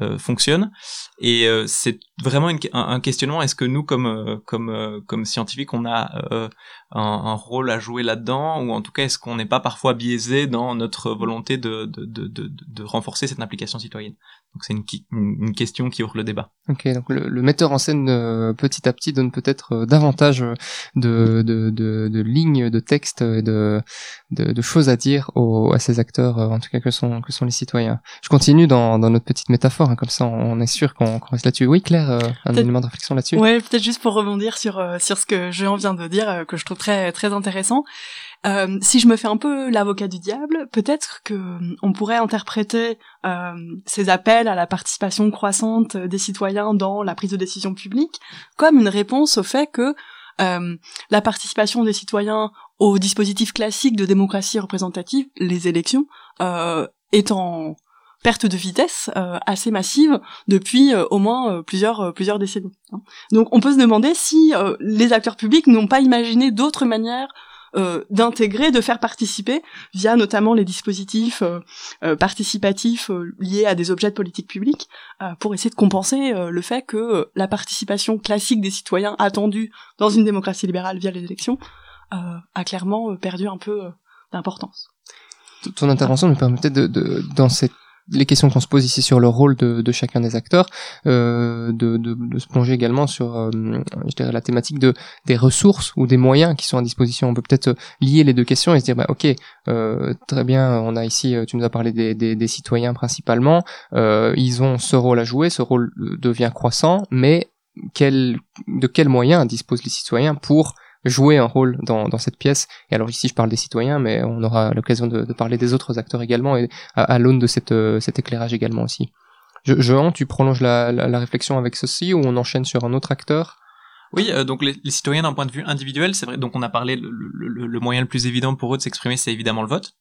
euh, 0.00 0.18
fonctionnent. 0.18 0.70
Et 1.18 1.46
euh, 1.46 1.66
c'est 1.66 2.00
vraiment 2.22 2.50
un, 2.72 3.00
questionnement. 3.00 3.42
Est-ce 3.42 3.54
que 3.54 3.64
nous, 3.64 3.82
comme 3.82 4.06
euh, 4.06 5.24
scientifiques, 5.24 5.74
on 5.74 5.84
a 5.84 6.50
un, 6.90 7.34
rôle 7.34 7.70
à 7.70 7.78
jouer 7.78 8.02
là-dedans, 8.02 8.62
ou 8.62 8.72
en 8.72 8.82
tout 8.82 8.92
cas, 8.92 9.04
est-ce 9.04 9.18
qu'on 9.18 9.36
n'est 9.36 9.46
pas 9.46 9.60
parfois 9.60 9.94
biaisé 9.94 10.46
dans 10.46 10.74
notre 10.74 11.12
volonté 11.12 11.58
de, 11.58 11.84
de 11.86 12.82
renforcer 12.82 13.26
cette 13.26 13.40
implication 13.40 13.78
citoyenne? 13.78 14.14
Donc 14.54 14.64
c'est 14.64 14.72
une, 14.72 14.84
une, 15.12 15.54
question 15.54 15.90
qui 15.90 16.02
ouvre 16.02 16.16
le 16.16 16.24
débat. 16.24 16.50
Ok, 16.68 16.88
donc 16.88 17.04
le, 17.08 17.28
le 17.28 17.42
metteur 17.42 17.70
en 17.70 17.78
scène 17.78 18.08
euh, 18.08 18.52
petit 18.52 18.88
à 18.88 18.92
petit 18.92 19.12
donne 19.12 19.30
peut-être 19.30 19.72
euh, 19.72 19.86
davantage 19.86 20.42
euh, 20.42 20.54
de, 20.96 21.42
de, 21.42 21.70
de, 21.70 22.08
de 22.08 22.20
lignes, 22.20 22.68
de 22.68 22.80
textes 22.80 23.22
et 23.22 23.42
de, 23.42 23.80
de, 24.32 24.52
de 24.52 24.62
choses 24.62 24.88
à 24.88 24.96
dire 24.96 25.30
aux, 25.36 25.72
à 25.72 25.78
ces 25.78 26.00
acteurs, 26.00 26.38
euh, 26.38 26.48
en 26.48 26.58
tout 26.58 26.68
cas 26.70 26.80
que 26.80 26.90
sont, 26.90 27.20
que 27.20 27.32
sont 27.32 27.44
les 27.44 27.52
citoyens. 27.52 28.00
Je 28.22 28.28
continue 28.28 28.66
dans, 28.66 28.98
dans 28.98 29.10
notre 29.10 29.24
petite 29.24 29.50
métaphore, 29.50 29.90
hein, 29.90 29.96
comme 29.96 30.08
ça 30.08 30.26
on 30.26 30.60
est 30.60 30.66
sûr 30.66 30.94
qu'on 30.94 31.20
qu'on 31.20 31.30
reste 31.30 31.44
là-dessus. 31.44 31.66
Oui 31.66 31.80
Claire, 31.82 32.10
euh, 32.10 32.18
un 32.44 32.54
élément 32.54 32.80
de 32.80 32.86
réflexion 32.86 33.14
là-dessus? 33.14 33.36
Ouais, 33.36 33.60
peut-être 33.60 33.82
juste 33.82 34.02
pour 34.02 34.14
rebondir 34.14 34.58
sur 34.58 34.78
euh, 34.78 34.98
sur 34.98 35.18
ce 35.18 35.26
que 35.26 35.50
Jean 35.50 35.76
vient 35.76 35.94
de 35.94 36.08
dire, 36.08 36.28
euh, 36.28 36.44
que 36.44 36.56
je 36.56 36.64
trouve 36.64 36.78
très 36.78 37.12
très 37.12 37.32
intéressant. 37.32 37.84
Euh, 38.46 38.78
si 38.80 39.00
je 39.00 39.06
me 39.06 39.16
fais 39.16 39.28
un 39.28 39.36
peu 39.36 39.70
l'avocat 39.70 40.08
du 40.08 40.18
diable, 40.18 40.68
peut-être 40.72 41.20
que 41.24 41.34
euh, 41.34 41.76
on 41.82 41.92
pourrait 41.92 42.16
interpréter 42.16 42.98
euh, 43.26 43.52
ces 43.84 44.08
appels 44.08 44.48
à 44.48 44.54
la 44.54 44.66
participation 44.66 45.30
croissante 45.30 45.96
des 45.96 46.18
citoyens 46.18 46.72
dans 46.72 47.02
la 47.02 47.14
prise 47.14 47.30
de 47.30 47.36
décision 47.36 47.74
publique 47.74 48.18
comme 48.56 48.78
une 48.78 48.88
réponse 48.88 49.38
au 49.38 49.42
fait 49.42 49.66
que 49.66 49.94
la 51.10 51.20
participation 51.20 51.84
des 51.84 51.92
citoyens 51.92 52.50
au 52.78 52.98
dispositif 52.98 53.52
classique 53.52 53.94
de 53.94 54.06
démocratie 54.06 54.58
représentative, 54.58 55.26
les 55.36 55.68
élections, 55.68 56.06
est 57.12 57.30
en 57.30 57.76
perte 58.22 58.46
de 58.46 58.56
vitesse 58.56 59.10
assez 59.44 59.70
massive 59.70 60.18
depuis 60.48 60.94
au 60.94 61.18
moins 61.18 61.62
plusieurs 61.62 62.14
plusieurs 62.14 62.38
décennies. 62.38 62.72
hein. 62.90 63.02
Donc 63.32 63.48
on 63.52 63.60
peut 63.60 63.74
se 63.74 63.78
demander 63.78 64.14
si 64.14 64.54
les 64.80 65.12
acteurs 65.12 65.36
publics 65.36 65.66
n'ont 65.66 65.86
pas 65.86 66.00
imaginé 66.00 66.50
d'autres 66.50 66.86
manières 66.86 67.28
euh, 67.76 68.04
d'intégrer, 68.10 68.70
de 68.70 68.80
faire 68.80 68.98
participer 68.98 69.62
via 69.94 70.16
notamment 70.16 70.54
les 70.54 70.64
dispositifs 70.64 71.42
euh, 71.42 72.16
participatifs 72.16 73.10
liés 73.38 73.66
à 73.66 73.74
des 73.74 73.90
objets 73.90 74.10
de 74.10 74.14
politique 74.14 74.48
publique 74.48 74.88
pour 75.38 75.54
essayer 75.54 75.70
de 75.70 75.74
compenser 75.74 76.32
le 76.34 76.62
fait 76.62 76.82
que 76.82 77.30
la 77.34 77.48
participation 77.48 78.18
classique 78.18 78.60
des 78.60 78.70
citoyens 78.70 79.16
attendue 79.18 79.70
dans 79.98 80.10
une 80.10 80.24
démocratie 80.24 80.66
libérale 80.66 80.98
via 80.98 81.10
les 81.10 81.24
élections 81.24 81.58
a 82.10 82.64
clairement 82.64 83.16
perdu 83.16 83.46
un 83.46 83.58
peu 83.58 83.90
d'importance. 84.32 84.88
Ton 85.76 85.90
intervention 85.90 86.28
nous 86.28 86.36
permettait 86.36 86.70
de, 86.70 86.86
de, 86.86 87.22
dans 87.36 87.48
cette 87.48 87.72
les 88.12 88.26
questions 88.26 88.50
qu'on 88.50 88.60
se 88.60 88.68
pose 88.68 88.84
ici 88.84 89.02
sur 89.02 89.20
le 89.20 89.28
rôle 89.28 89.56
de, 89.56 89.92
chacun 89.92 90.20
des 90.20 90.36
acteurs, 90.36 90.66
euh, 91.06 91.72
de, 91.72 91.96
de, 91.96 92.38
se 92.38 92.46
plonger 92.46 92.72
également 92.72 93.06
sur, 93.06 93.36
euh, 93.36 93.50
je 93.52 94.14
dirais, 94.16 94.32
la 94.32 94.40
thématique 94.40 94.78
de 94.78 94.94
des 95.26 95.36
ressources 95.36 95.92
ou 95.96 96.06
des 96.06 96.16
moyens 96.16 96.56
qui 96.56 96.66
sont 96.66 96.78
à 96.78 96.82
disposition. 96.82 97.28
On 97.28 97.34
peut 97.34 97.42
peut-être 97.42 97.74
lier 98.00 98.24
les 98.24 98.34
deux 98.34 98.44
questions 98.44 98.74
et 98.74 98.80
se 98.80 98.84
dire, 98.84 98.96
bah, 98.96 99.06
ok, 99.08 99.26
euh, 99.68 100.14
très 100.26 100.44
bien, 100.44 100.80
on 100.80 100.96
a 100.96 101.04
ici, 101.04 101.36
tu 101.46 101.56
nous 101.56 101.64
as 101.64 101.70
parlé 101.70 101.92
des, 101.92 102.14
des, 102.14 102.46
citoyens 102.46 102.94
principalement, 102.94 103.62
euh, 103.92 104.34
ils 104.36 104.62
ont 104.62 104.78
ce 104.78 104.96
rôle 104.96 105.18
à 105.18 105.24
jouer, 105.24 105.50
ce 105.50 105.62
rôle 105.62 105.92
devient 105.96 106.50
croissant, 106.54 107.04
mais 107.10 107.50
quel, 107.94 108.38
de 108.66 108.86
quels 108.86 109.08
moyens 109.08 109.46
disposent 109.46 109.84
les 109.84 109.90
citoyens 109.90 110.34
pour 110.34 110.74
jouer 111.04 111.38
un 111.38 111.44
rôle 111.44 111.78
dans, 111.82 112.08
dans 112.08 112.18
cette 112.18 112.36
pièce. 112.36 112.68
Et 112.90 112.94
alors 112.94 113.08
ici, 113.08 113.28
je 113.28 113.34
parle 113.34 113.48
des 113.48 113.56
citoyens, 113.56 113.98
mais 113.98 114.22
on 114.22 114.42
aura 114.42 114.72
l'occasion 114.74 115.06
de, 115.06 115.24
de, 115.24 115.32
parler 115.32 115.56
des 115.58 115.72
autres 115.72 115.98
acteurs 115.98 116.22
également 116.22 116.56
et 116.56 116.68
à, 116.94 117.18
l'aune 117.18 117.38
de 117.38 117.46
cette, 117.46 117.72
euh, 117.72 118.00
cet 118.00 118.18
éclairage 118.18 118.52
également 118.52 118.82
aussi. 118.82 119.10
Je, 119.64 119.80
Jean, 119.80 120.12
tu 120.12 120.26
prolonges 120.26 120.60
la, 120.60 120.92
la, 120.92 121.18
réflexion 121.18 121.58
avec 121.58 121.76
ceci 121.76 122.14
ou 122.14 122.20
on 122.24 122.36
enchaîne 122.36 122.64
sur 122.64 122.84
un 122.84 122.92
autre 122.92 123.12
acteur? 123.12 123.56
Oui, 124.12 124.28
euh, 124.30 124.44
donc 124.44 124.62
les, 124.62 124.76
les, 124.82 124.90
citoyens 124.90 125.22
d'un 125.22 125.32
point 125.32 125.46
de 125.46 125.52
vue 125.52 125.62
individuel, 125.64 126.14
c'est 126.14 126.26
vrai. 126.26 126.36
Donc 126.36 126.56
on 126.56 126.62
a 126.62 126.68
parlé 126.68 126.96
le, 126.96 127.10
le, 127.10 127.66
le, 127.66 127.80
moyen 127.80 128.00
le 128.00 128.08
plus 128.08 128.26
évident 128.26 128.54
pour 128.54 128.74
eux 128.74 128.76
de 128.76 128.82
s'exprimer, 128.82 129.16
c'est 129.16 129.32
évidemment 129.32 129.62
le 129.62 129.68
vote. 129.68 129.92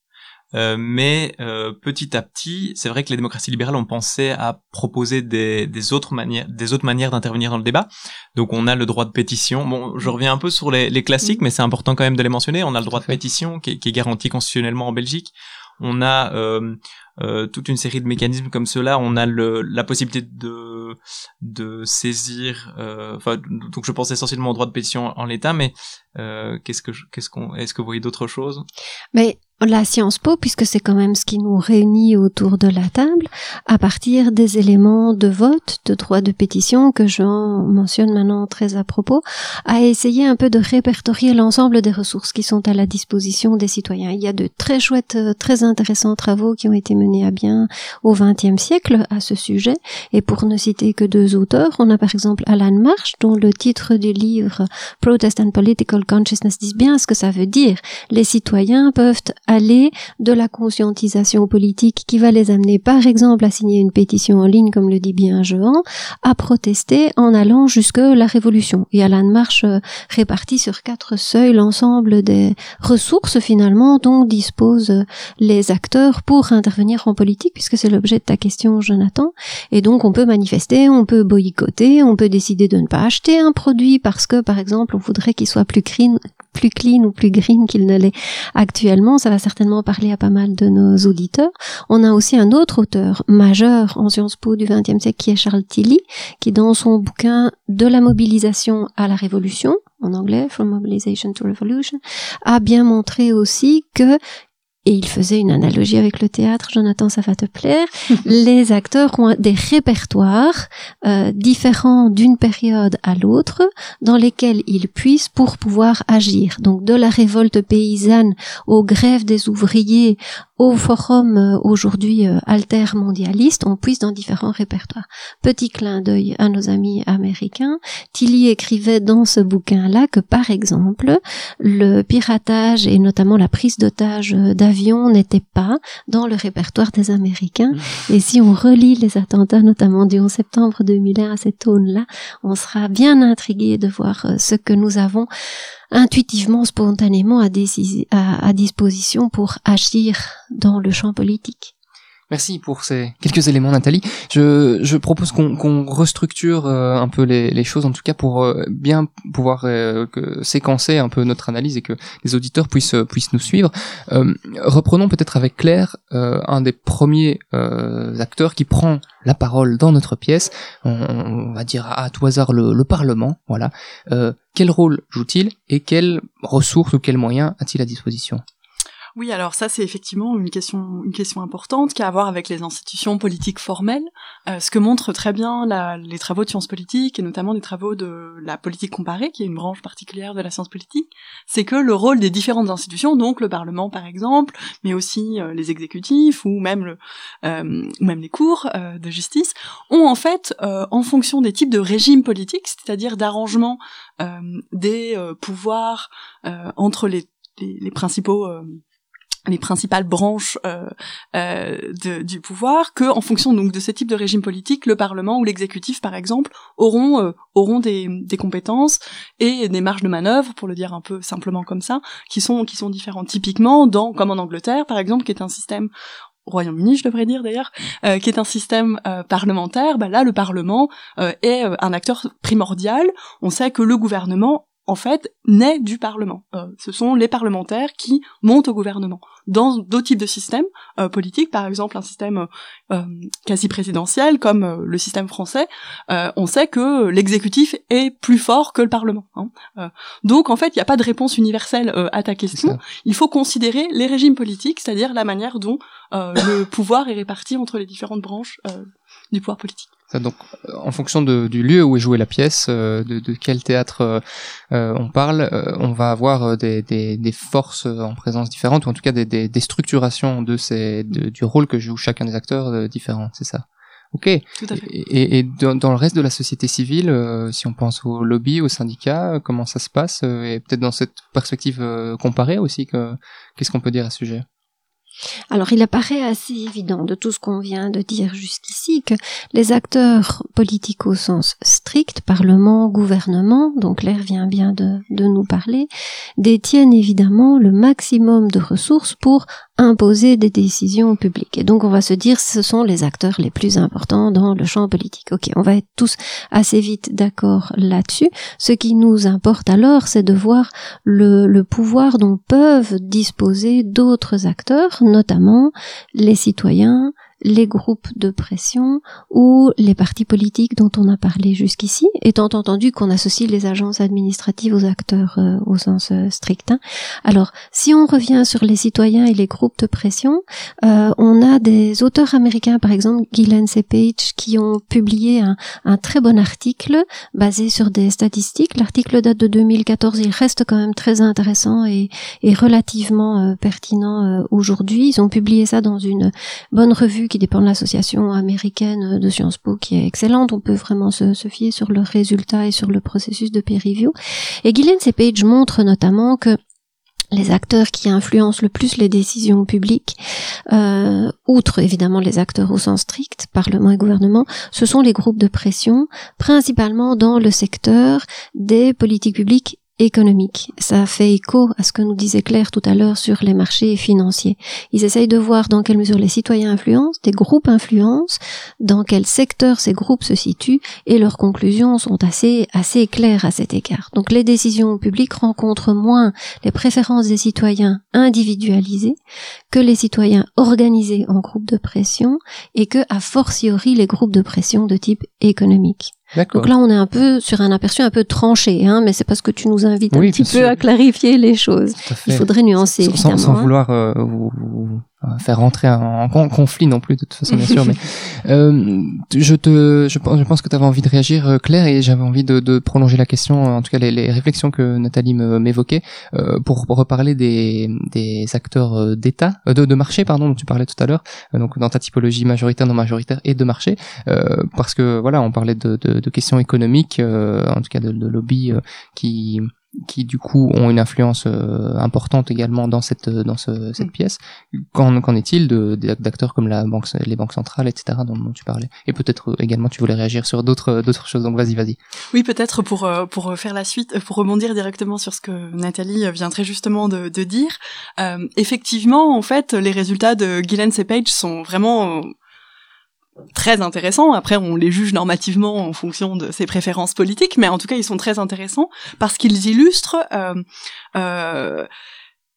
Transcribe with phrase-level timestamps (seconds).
[0.56, 4.62] Euh, mais euh, petit à petit, c'est vrai que les démocraties libérales ont pensé à
[4.72, 7.88] proposer des, des autres manières, des autres manières d'intervenir dans le débat.
[8.36, 9.68] Donc on a le droit de pétition.
[9.68, 12.24] Bon, je reviens un peu sur les, les classiques, mais c'est important quand même de
[12.24, 12.64] les mentionner.
[12.64, 15.34] On a le droit de pétition qui est, qui est garanti constitutionnellement en Belgique.
[15.82, 16.76] On a euh,
[17.22, 19.00] euh, toute une série de mécanismes comme cela.
[19.00, 20.96] On a le, la possibilité de,
[21.42, 22.74] de saisir.
[22.78, 25.74] Euh, enfin, donc je pense essentiellement au droit de pétition en l'état, mais
[26.18, 28.66] euh, qu'est-ce que qu'est-ce qu'on est-ce que vous voyez d'autres choses?
[29.14, 32.88] Mais la Sciences Po, puisque c'est quand même ce qui nous réunit autour de la
[32.90, 33.28] table,
[33.66, 38.76] à partir des éléments de vote, de droit de pétition que Jean mentionne maintenant très
[38.76, 39.22] à propos,
[39.66, 43.68] a essayé un peu de répertorier l'ensemble des ressources qui sont à la disposition des
[43.68, 44.12] citoyens.
[44.12, 47.32] Il y a de très chouettes, euh, très intéressants travaux qui ont été menés à
[47.32, 47.68] bien
[48.04, 49.76] au XXe siècle à ce sujet.
[50.14, 53.52] Et pour ne citer que deux auteurs, on a par exemple Alan Marsh, dont le
[53.52, 54.66] titre du livre
[55.02, 57.78] Protest and Political Consciousness dit bien ce que ça veut dire.
[58.10, 63.50] Les citoyens peuvent aller de la conscientisation politique qui va les amener par exemple à
[63.50, 65.82] signer une pétition en ligne, comme le dit bien Jean,
[66.22, 68.86] à protester en allant jusque la révolution.
[68.94, 75.04] Et Alan Marsh euh, répartit sur quatre seuils l'ensemble des ressources finalement dont disposent
[75.40, 79.34] les acteurs pour intervenir en politique, puisque c'est l'objet de ta question, Jonathan.
[79.72, 83.40] Et donc on peut manifester, on peut boycotter, on peut décider de ne pas acheter
[83.40, 86.18] un produit parce que par exemple on voudrait qu'il soit plus clean,
[86.54, 88.14] plus clean ou plus green qu'il ne l'est
[88.56, 89.18] actuellement.
[89.18, 91.52] Ça va certainement parler à pas mal de nos auditeurs.
[91.90, 95.36] On a aussi un autre auteur majeur en Sciences Po du XXe siècle qui est
[95.36, 96.00] Charles Tilly,
[96.40, 101.46] qui dans son bouquin De la mobilisation à la révolution, en anglais, From Mobilization to
[101.46, 102.00] Revolution,
[102.44, 104.18] a bien montré aussi que
[104.86, 107.86] et il faisait une analogie avec le théâtre, Jonathan, ça va te plaire.
[108.26, 110.68] les acteurs ont des répertoires
[111.06, 113.62] euh, différents d'une période à l'autre
[114.02, 116.56] dans lesquels ils puissent pour pouvoir agir.
[116.60, 118.34] Donc de la révolte paysanne
[118.68, 120.18] aux grèves des ouvriers,
[120.60, 122.38] au forum euh, aujourd'hui euh,
[122.94, 125.08] mondialiste, on puisse dans différents répertoires.
[125.42, 127.80] Petit clin d'œil à nos amis américains,
[128.14, 131.20] Tilly écrivait dans ce bouquin-là que par exemple,
[131.60, 137.72] le piratage et notamment la prise d'otages d'avions n'était pas dans le répertoire des Américains.
[137.72, 138.14] Mmh.
[138.14, 142.06] Et si on relit les attentats, notamment du 11 septembre 2001 à cette aune-là,
[142.44, 145.28] on sera bien intrigué de voir euh, ce que nous avons
[145.92, 147.50] intuitivement, spontanément à,
[148.54, 150.18] disposition pour agir
[150.50, 151.76] dans le champ politique.
[152.32, 154.02] Merci pour ces quelques éléments, Nathalie.
[154.32, 158.44] Je, je propose qu'on restructure euh, un peu les, les, choses, en tout cas pour
[158.44, 162.96] euh, bien pouvoir euh, que, séquencer un peu notre analyse et que les auditeurs puissent
[163.10, 163.72] puissent nous suivre.
[164.62, 167.40] reprenons peut-être avec Claire un des premiers
[168.20, 170.52] acteurs qui prend la parole dans notre pièce.
[170.84, 173.38] On, va dire à, tout hasard le, le Parlement.
[173.48, 173.72] Voilà.
[174.54, 178.40] quel rôle joue-t-il et quelles ressources ou quels moyens a-t-il à disposition?
[179.16, 182.50] Oui, alors ça c'est effectivement une question, une question importante qui a à voir avec
[182.50, 184.08] les institutions politiques formelles,
[184.48, 187.62] euh, ce que montrent très bien la, les travaux de sciences politiques et notamment des
[187.62, 191.12] travaux de la politique comparée, qui est une branche particulière de la science politique,
[191.46, 195.54] c'est que le rôle des différentes institutions, donc le Parlement par exemple, mais aussi euh,
[195.54, 196.98] les exécutifs ou même
[197.46, 199.54] euh, ou même les cours de justice,
[199.90, 203.78] ont en fait, en fonction des types de régimes politiques, c'est-à-dire d'arrangement
[204.72, 206.10] des pouvoirs
[206.76, 207.26] entre les,
[207.60, 208.48] les, les principaux
[209.50, 210.90] les principales branches euh,
[211.36, 215.40] euh, du pouvoir, que en fonction donc de ce type de régime politique, le Parlement
[215.40, 218.08] ou l'exécutif, par exemple, auront euh, auront des,
[218.38, 219.00] compétences
[219.40, 222.64] et des marges de manœuvre, pour le dire un peu simplement comme ça, qui sont
[222.66, 223.28] qui sont différentes.
[223.28, 225.90] Typiquement, dans comme en Angleterre, par exemple, qui est un système
[226.46, 227.72] au Royaume-Uni, je devrais dire d'ailleurs,
[228.22, 233.08] qui est un système parlementaire, bah là, le Parlement est un acteur primordial.
[233.42, 236.46] On sait que le gouvernement en fait, naît du Parlement.
[236.56, 239.22] Euh, ce sont les parlementaires qui montent au gouvernement.
[239.46, 240.66] Dans d'autres types de systèmes
[241.00, 242.48] euh, politiques, par exemple un système
[242.92, 243.04] euh,
[243.46, 245.68] quasi présidentiel comme le système français,
[246.10, 249.28] on sait que l'exécutif est plus fort que le Parlement.
[249.36, 249.92] Hein.
[250.24, 252.80] donc en fait, il n'y a pas de réponse universelle à ta question.
[253.06, 255.78] Il faut considérer les régimes politiques, c'est-à-dire la manière dont
[256.12, 258.60] le pouvoir est réparti entre les différentes branches
[259.32, 259.90] du pouvoir politique.
[260.16, 260.34] Donc,
[260.68, 263.64] euh, en fonction de, du lieu où est jouée la pièce, euh, de, de, quel
[263.64, 264.22] théâtre
[264.72, 268.94] euh, on parle, on va avoir des, des, des, forces en présence différentes, ou en
[268.94, 273.30] tout cas des, des structurations de ces, du rôle que joue chacun des acteurs différents,
[273.34, 273.68] c'est ça?
[274.14, 274.28] Ok.
[274.58, 274.88] Tout à fait.
[274.90, 277.16] Et, et dans, dans, le reste de la société civile,
[277.52, 280.24] si on pense au lobby, aux syndicats, comment ça se passe?
[280.24, 281.86] Et peut-être dans cette perspective
[282.20, 284.42] comparée aussi, qu'est-ce qu'on peut dire à ce sujet?
[285.50, 289.16] Alors il apparaît assez évident de tout ce qu'on vient de dire jusqu'ici que
[289.54, 291.06] les acteurs politiques
[292.26, 295.88] Parlement, gouvernement, donc l'air vient bien de, nous parler,
[296.38, 299.46] détiennent évidemment le maximum de ressources pour
[299.78, 301.58] imposer des décisions publiques.
[301.58, 304.66] Et donc on va se dire ce sont les acteurs les plus importants dans le
[304.66, 305.30] champ politique.
[305.32, 306.16] Ok, on va être tous
[306.52, 308.30] assez vite d'accord là-dessus.
[308.58, 310.70] Ce qui nous importe alors, c'est de voir
[311.04, 315.72] le pouvoir dont peuvent disposer d'autres acteurs, notamment
[316.14, 322.08] les citoyens, les groupes de pression ou les partis politiques dont on a parlé jusqu'ici,
[322.22, 326.72] étant entendu qu'on associe les agences administratives aux acteurs euh, au sens euh, strict.
[326.72, 326.80] Hein.
[327.24, 330.42] Alors, si on revient sur les citoyens et les groupes de pression,
[330.84, 333.84] euh, on a des auteurs américains, par exemple Gillen C.
[333.84, 338.78] Page, qui ont publié un, très bon article basé sur des statistiques.
[338.78, 342.10] L'article date de 2014, il reste quand même très intéressant et
[342.44, 345.10] relativement pertinent aujourd'hui.
[345.10, 346.32] Ils ont publié ça dans une
[346.72, 350.52] bonne revue qui dépend de l'association américaine de Sciences Po, qui est excellente.
[350.52, 354.12] On peut vraiment se, fier sur leurs résultats et sur le processus de peer review.
[354.64, 356.58] Et Gillian Page montre notamment que
[357.32, 360.18] les acteurs qui influencent le plus les décisions publiques,
[360.72, 365.38] euh, outre évidemment les acteurs au sens strict, Parlement et gouvernement, ce sont les groupes
[365.38, 370.72] de pression, principalement dans le secteur des politiques publiques économique.
[370.78, 373.96] Ça fait écho à ce que nous disait Claire tout à l'heure sur les marchés
[373.96, 374.58] financiers.
[374.92, 378.40] Ils essayent de voir dans quelle mesure les citoyens influencent, des groupes influencent,
[378.80, 383.52] dans quel secteur ces groupes se situent, et leurs conclusions sont assez, assez claires à
[383.52, 384.10] cet égard.
[384.14, 386.32] Donc les décisions publiques rencontrent moins
[386.64, 389.16] les préférences des citoyens individualisés
[389.72, 392.40] que les citoyens organisés en groupes de pression
[392.76, 396.14] et que, a fortiori, les groupes de pression de type économique.
[396.36, 399.24] Donc là, on est un peu sur un aperçu un peu tranché, hein, mais c'est
[399.24, 401.94] parce que tu nous invites un petit peu à clarifier les choses.
[402.28, 403.38] Il faudrait nuancer, sans, évidemment.
[403.38, 403.62] Sans, hein.
[403.62, 404.52] vouloir euh, vous,
[405.40, 407.94] faire rentrer en, conflit non plus de toute façon bien sûr mais
[408.50, 409.04] euh,
[409.36, 412.02] je te je pense je pense que tu avais envie de réagir euh, Claire et
[412.02, 415.34] j'avais envie de, de, prolonger la question en tout cas les, les réflexions que Nathalie
[415.34, 416.02] m'évoquait
[416.36, 420.86] euh, pour, reparler des, des acteurs euh, d'État de, de marché pardon dont tu parlais
[420.86, 423.98] tout à l'heure donc dans ta typologie majoritaire non majoritaire et de marché
[424.78, 428.28] parce que voilà on parlait de, de, de questions économiques en tout cas de, de
[428.28, 428.72] lobby
[429.16, 429.60] qui
[430.08, 434.12] qui du coup ont une influence euh, importante également dans cette dans ce, cette mm.
[434.12, 434.38] pièce.
[434.94, 435.68] Qu'en, qu'en est-il
[436.20, 438.20] d'acteurs comme la banque, les banques centrales, etc.
[438.26, 438.90] dont, dont tu parlais?
[439.08, 441.44] Et peut-être euh, également tu voulais réagir sur d'autres d'autres choses.
[441.44, 441.98] Donc vas-y, vas-y.
[442.34, 446.30] Oui, peut-être pour euh, pour faire la suite, pour rebondir directement sur ce que Nathalie
[446.32, 447.72] vient très justement de, de dire.
[448.20, 451.04] Euh, effectivement, en fait, les résultats de Gillen C.
[451.04, 452.22] Page sont vraiment
[453.54, 454.34] très intéressants.
[454.34, 457.96] Après, on les juge normativement en fonction de ses préférences politiques, mais en tout cas,
[457.96, 460.56] ils sont très intéressants parce qu'ils illustrent euh,
[461.16, 461.88] euh,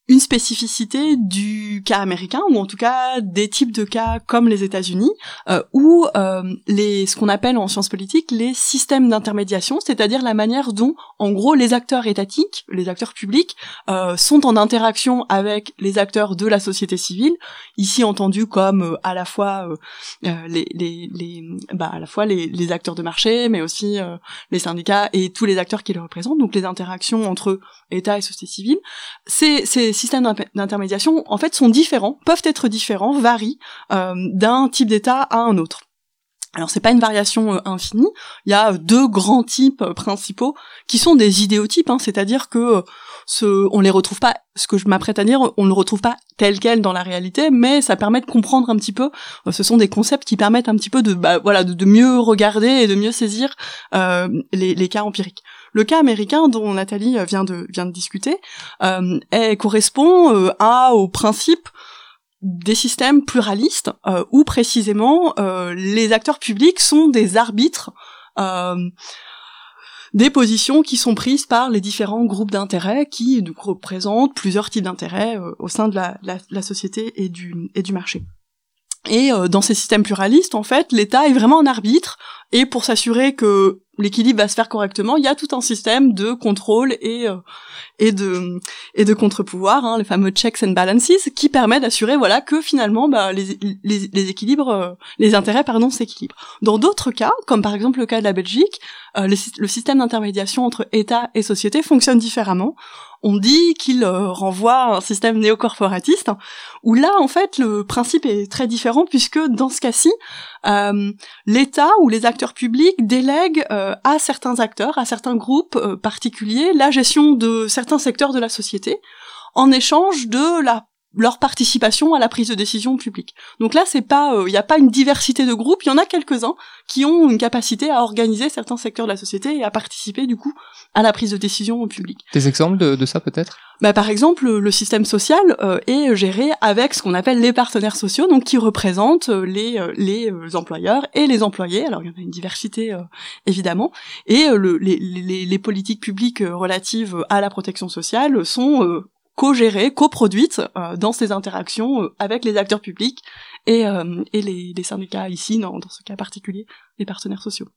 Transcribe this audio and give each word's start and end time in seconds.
une 0.09 0.19
spécificité 0.19 1.15
du 1.15 1.81
cas 1.85 1.99
américain 1.99 2.41
ou 2.49 2.57
en 2.57 2.65
tout 2.65 2.75
cas 2.75 3.21
des 3.21 3.49
types 3.49 3.71
de 3.71 3.85
cas 3.85 4.19
comme 4.19 4.49
les 4.49 4.63
États-Unis 4.63 5.11
euh, 5.49 5.63
où 5.71 6.05
euh, 6.17 6.43
les 6.67 7.05
ce 7.05 7.15
qu'on 7.15 7.29
appelle 7.29 7.57
en 7.57 7.67
sciences 7.69 7.87
politiques 7.89 8.31
les 8.31 8.53
systèmes 8.53 9.09
d'intermédiation, 9.09 9.79
c'est-à-dire 9.79 10.21
la 10.21 10.33
manière 10.33 10.73
dont 10.73 10.95
en 11.19 11.31
gros 11.31 11.55
les 11.55 11.73
acteurs 11.73 12.05
étatiques, 12.05 12.65
les 12.69 12.89
acteurs 12.89 13.13
publics 13.13 13.55
euh, 13.89 14.17
sont 14.17 14.45
en 14.45 14.57
interaction 14.57 15.25
avec 15.29 15.73
les 15.79 15.97
acteurs 15.97 16.35
de 16.35 16.47
la 16.47 16.59
société 16.59 16.97
civile, 16.97 17.33
ici 17.77 18.03
entendu 18.03 18.45
comme 18.45 18.81
euh, 18.81 18.97
à 19.03 19.13
la 19.13 19.25
fois 19.25 19.69
euh, 20.25 20.47
les, 20.47 20.67
les, 20.73 21.09
les 21.13 21.43
bah, 21.73 21.89
à 21.93 21.99
la 21.99 22.07
fois 22.07 22.25
les, 22.25 22.47
les, 22.47 22.71
acteurs 22.71 22.95
de 22.95 23.03
marché 23.03 23.49
mais 23.49 23.61
aussi 23.61 23.99
les 24.51 24.59
syndicats 24.59 25.09
et 25.13 25.31
tous 25.31 25.45
les 25.45 25.57
acteurs 25.57 25.83
qui 25.83 25.93
les 25.93 25.99
représentent, 25.99 26.39
donc 26.39 26.55
les 26.55 26.65
interactions 26.65 27.29
entre 27.29 27.59
État 27.91 28.17
et 28.17 28.21
société 28.21 28.51
civile. 28.51 28.79
C'est 29.25 29.92
systèmes 29.93 30.33
d'intermédiation, 30.55 31.23
en 31.27 31.37
fait, 31.37 31.55
sont 31.55 31.69
différents, 31.69 32.19
peuvent 32.25 32.41
être 32.43 32.67
différents, 32.67 33.13
varient 33.13 33.59
euh, 33.91 34.13
d'un 34.33 34.69
type 34.69 34.89
d'État 34.89 35.21
à 35.21 35.37
un 35.37 35.57
autre. 35.57 35.81
Alors 36.55 36.69
c'est 36.69 36.81
pas 36.81 36.91
une 36.91 36.99
variation 36.99 37.55
euh, 37.55 37.59
infinie, 37.65 38.09
il 38.45 38.51
y 38.51 38.53
a 38.53 38.73
deux 38.73 39.07
grands 39.07 39.41
types 39.43 39.81
euh, 39.81 39.95
principaux 39.95 40.53
qui 40.87 40.99
sont 40.99 41.15
des 41.15 41.41
idéotypes, 41.41 41.89
hein, 41.89 41.97
c'est-à-dire 41.99 42.47
que 42.47 42.83
ce, 43.25 43.67
on 43.71 43.79
les 43.79 43.89
retrouve 43.89 44.19
pas, 44.19 44.35
ce 44.55 44.67
que 44.67 44.77
je 44.77 44.87
m'apprête 44.87 45.17
à 45.17 45.23
dire, 45.23 45.39
on 45.57 45.63
ne 45.63 45.69
le 45.69 45.73
retrouve 45.73 46.01
pas 46.01 46.15
tel 46.37 46.59
quel 46.59 46.81
dans 46.81 46.93
la 46.93 47.01
réalité, 47.01 47.49
mais 47.49 47.81
ça 47.81 47.95
permet 47.95 48.21
de 48.21 48.27
comprendre 48.27 48.69
un 48.69 48.75
petit 48.75 48.91
peu. 48.91 49.09
ce 49.49 49.63
sont 49.63 49.77
des 49.77 49.87
concepts 49.87 50.25
qui 50.25 50.37
permettent 50.37 50.69
un 50.69 50.75
petit 50.75 50.91
peu 50.91 51.01
de, 51.01 51.15
bah, 51.15 51.39
voilà, 51.39 51.63
de, 51.63 51.85
mieux 51.85 52.19
regarder 52.19 52.67
et 52.67 52.87
de 52.87 52.95
mieux 52.95 53.11
saisir 53.11 53.55
les, 53.91 54.89
cas 54.89 55.03
empiriques. 55.03 55.41
Le 55.73 55.83
cas 55.83 55.99
américain 55.99 56.47
dont 56.47 56.73
Nathalie 56.73 57.17
euh, 57.17 57.25
vient 57.25 57.43
de 57.43 57.67
vient 57.69 57.85
de 57.85 57.91
discuter 57.91 58.37
euh, 58.81 59.19
correspond 59.59 60.33
euh, 60.33 60.51
à 60.59 60.93
au 60.93 61.07
principe 61.07 61.69
des 62.41 62.75
systèmes 62.75 63.23
pluralistes 63.23 63.89
où 64.31 64.43
précisément 64.43 65.33
les 65.77 66.11
acteurs 66.11 66.39
publics 66.39 66.81
sont 66.81 67.07
des 67.07 67.37
arbitres 67.37 67.91
des 70.13 70.29
positions 70.29 70.83
qui 70.83 70.97
sont 70.97 71.15
prises 71.15 71.45
par 71.45 71.69
les 71.69 71.81
différents 71.81 72.25
groupes 72.25 72.51
d'intérêts 72.51 73.07
qui 73.07 73.43
coup, 73.43 73.69
représentent 73.69 74.35
plusieurs 74.35 74.69
types 74.69 74.83
d'intérêts 74.83 75.37
euh, 75.37 75.53
au 75.59 75.67
sein 75.67 75.87
de 75.87 75.95
la, 75.95 76.17
la, 76.21 76.37
la, 76.49 76.61
société 76.61 77.13
et 77.23 77.29
du, 77.29 77.71
et 77.73 77.81
du 77.81 77.93
marché. 77.93 78.23
Et 79.09 79.31
euh, 79.31 79.47
dans 79.47 79.61
ces 79.61 79.73
systèmes 79.73 80.03
pluralistes, 80.03 80.55
en 80.55 80.63
fait, 80.63 80.91
l'État 80.91 81.27
est 81.27 81.33
vraiment 81.33 81.59
un 81.59 81.65
arbitre, 81.65 82.17
et 82.51 82.65
pour 82.65 82.85
s'assurer 82.85 83.35
que 83.35 83.81
l'équilibre 83.97 84.39
va 84.39 84.47
se 84.47 84.55
faire 84.55 84.69
correctement, 84.69 85.17
il 85.17 85.23
y 85.23 85.27
a 85.27 85.35
tout 85.35 85.47
un 85.51 85.61
système 85.61 86.13
de 86.13 86.33
contrôle 86.33 86.93
et 87.01 87.27
euh, 87.27 87.37
et 87.99 88.11
de 88.11 88.59
et 88.95 89.05
de 89.05 89.13
contre-pouvoir, 89.13 89.85
hein, 89.85 89.97
les 89.97 90.03
fameux 90.03 90.31
checks 90.31 90.63
and 90.63 90.71
balances, 90.71 91.29
qui 91.35 91.49
permet 91.49 91.79
d'assurer 91.79 92.17
voilà 92.17 92.41
que 92.41 92.61
finalement 92.61 93.07
bah, 93.07 93.31
les, 93.31 94.29
équilibres, 94.29 94.69
euh, 94.69 94.93
les 95.19 95.35
intérêts 95.35 95.63
pardon 95.63 95.89
s'équilibrent. 95.89 96.35
Dans 96.61 96.77
d'autres 96.77 97.11
cas, 97.11 97.33
comme 97.45 97.61
par 97.61 97.75
exemple 97.75 97.99
le 97.99 98.05
cas 98.05 98.19
de 98.19 98.23
la 98.23 98.33
Belgique, 98.33 98.79
euh, 99.17 99.27
le 99.27 99.67
système 99.67 99.99
d'intermédiation 99.99 100.65
entre 100.65 100.87
État 100.91 101.29
et 101.35 101.43
société 101.43 101.83
fonctionne 101.83 102.17
différemment 102.17 102.75
on 103.23 103.37
dit 103.37 103.73
qu'il 103.75 104.03
euh, 104.03 104.31
renvoie 104.31 104.73
à 104.73 104.95
un 104.97 105.01
système 105.01 105.39
néocorporatiste, 105.39 106.29
où 106.83 106.93
là, 106.93 107.11
en 107.19 107.27
fait, 107.27 107.57
le 107.57 107.85
principe 107.85 108.25
est 108.25 108.51
très 108.51 108.67
différent, 108.67 109.05
puisque 109.05 109.39
dans 109.47 109.69
ce 109.69 109.79
cas-ci, 109.79 110.11
euh, 110.65 111.11
l'État 111.45 111.89
ou 112.01 112.09
les 112.09 112.25
acteurs 112.25 112.53
publics 112.53 112.95
délèguent 112.99 113.65
euh, 113.71 113.95
à 114.03 114.19
certains 114.19 114.59
acteurs, 114.59 114.97
à 114.97 115.05
certains 115.05 115.35
groupes 115.35 115.79
particuliers, 116.01 116.73
la 116.73 116.91
gestion 116.91 117.31
de 117.31 117.67
certains 117.67 117.99
secteurs 117.99 118.33
de 118.33 118.39
la 118.39 118.49
société, 118.49 118.99
en 119.55 119.71
échange 119.71 120.27
de 120.27 120.61
la 120.61 120.85
leur 121.15 121.39
participation 121.39 122.13
à 122.13 122.19
la 122.19 122.29
prise 122.29 122.49
de 122.49 122.55
décision 122.55 122.97
publique. 122.97 123.35
Donc 123.59 123.73
là, 123.73 123.83
c'est 123.85 124.01
pas, 124.01 124.35
il 124.45 124.51
n'y 124.51 124.57
a 124.57 124.63
pas 124.63 124.77
une 124.77 124.89
diversité 124.89 125.45
de 125.45 125.53
groupes, 125.53 125.83
il 125.83 125.89
y 125.89 125.91
en 125.91 125.97
a 125.97 126.05
quelques-uns 126.05 126.55
qui 126.87 127.05
ont 127.05 127.29
une 127.29 127.37
capacité 127.37 127.89
à 127.89 128.01
organiser 128.01 128.49
certains 128.49 128.77
secteurs 128.77 129.05
de 129.05 129.11
la 129.11 129.17
société 129.17 129.57
et 129.57 129.63
à 129.63 129.71
participer 129.71 130.27
du 130.27 130.35
coup 130.35 130.53
à 130.93 131.01
la 131.01 131.13
prise 131.13 131.31
de 131.31 131.37
décision 131.37 131.87
publique. 131.87 132.25
Des 132.33 132.47
exemples 132.47 132.77
de, 132.77 132.95
de 132.95 133.05
ça 133.05 133.19
peut-être? 133.19 133.57
Bah, 133.81 133.91
par 133.91 134.09
exemple, 134.09 134.49
le 134.49 134.71
système 134.71 135.03
social 135.03 135.57
euh, 135.61 135.79
est 135.87 136.15
géré 136.15 136.51
avec 136.61 136.93
ce 136.93 137.01
qu'on 137.01 137.13
appelle 137.13 137.41
les 137.41 137.53
partenaires 137.53 137.95
sociaux, 137.95 138.27
donc 138.27 138.43
qui 138.43 138.57
représentent 138.57 139.29
euh, 139.29 139.45
les, 139.45 139.77
euh, 139.77 139.91
les 139.97 140.31
employeurs 140.55 141.05
et 141.13 141.27
les 141.27 141.43
employés. 141.43 141.85
Alors 141.85 142.01
il 142.01 142.07
y 142.07 142.09
en 142.09 142.13
a 142.13 142.21
une 142.21 142.29
diversité 142.29 142.95
évidemment, 143.45 143.91
et 144.25 144.47
le, 144.49 144.77
les, 144.77 144.97
les, 144.97 145.45
les, 145.45 145.59
politiques 145.59 146.01
publiques 146.01 146.43
relatives 146.45 147.25
à 147.29 147.41
la 147.41 147.49
protection 147.49 147.89
sociale 147.89 148.45
sont 148.45 149.03
co-gérées, 149.35 149.93
coproduites 149.93 150.61
dans 150.97 151.11
ces 151.11 151.31
interactions 151.31 152.09
avec 152.19 152.45
les 152.45 152.57
acteurs 152.57 152.81
publics 152.81 153.23
et, 153.65 153.85
euh, 153.87 154.23
et 154.33 154.41
les, 154.41 154.73
les, 154.75 154.83
syndicats 154.83 155.29
ici, 155.29 155.59
dans, 155.59 155.79
dans, 155.79 155.89
ce 155.89 156.03
cas 156.03 156.15
particulier, 156.15 156.65
les 156.99 157.05
partenaires 157.05 157.41
sociaux. 157.41 157.67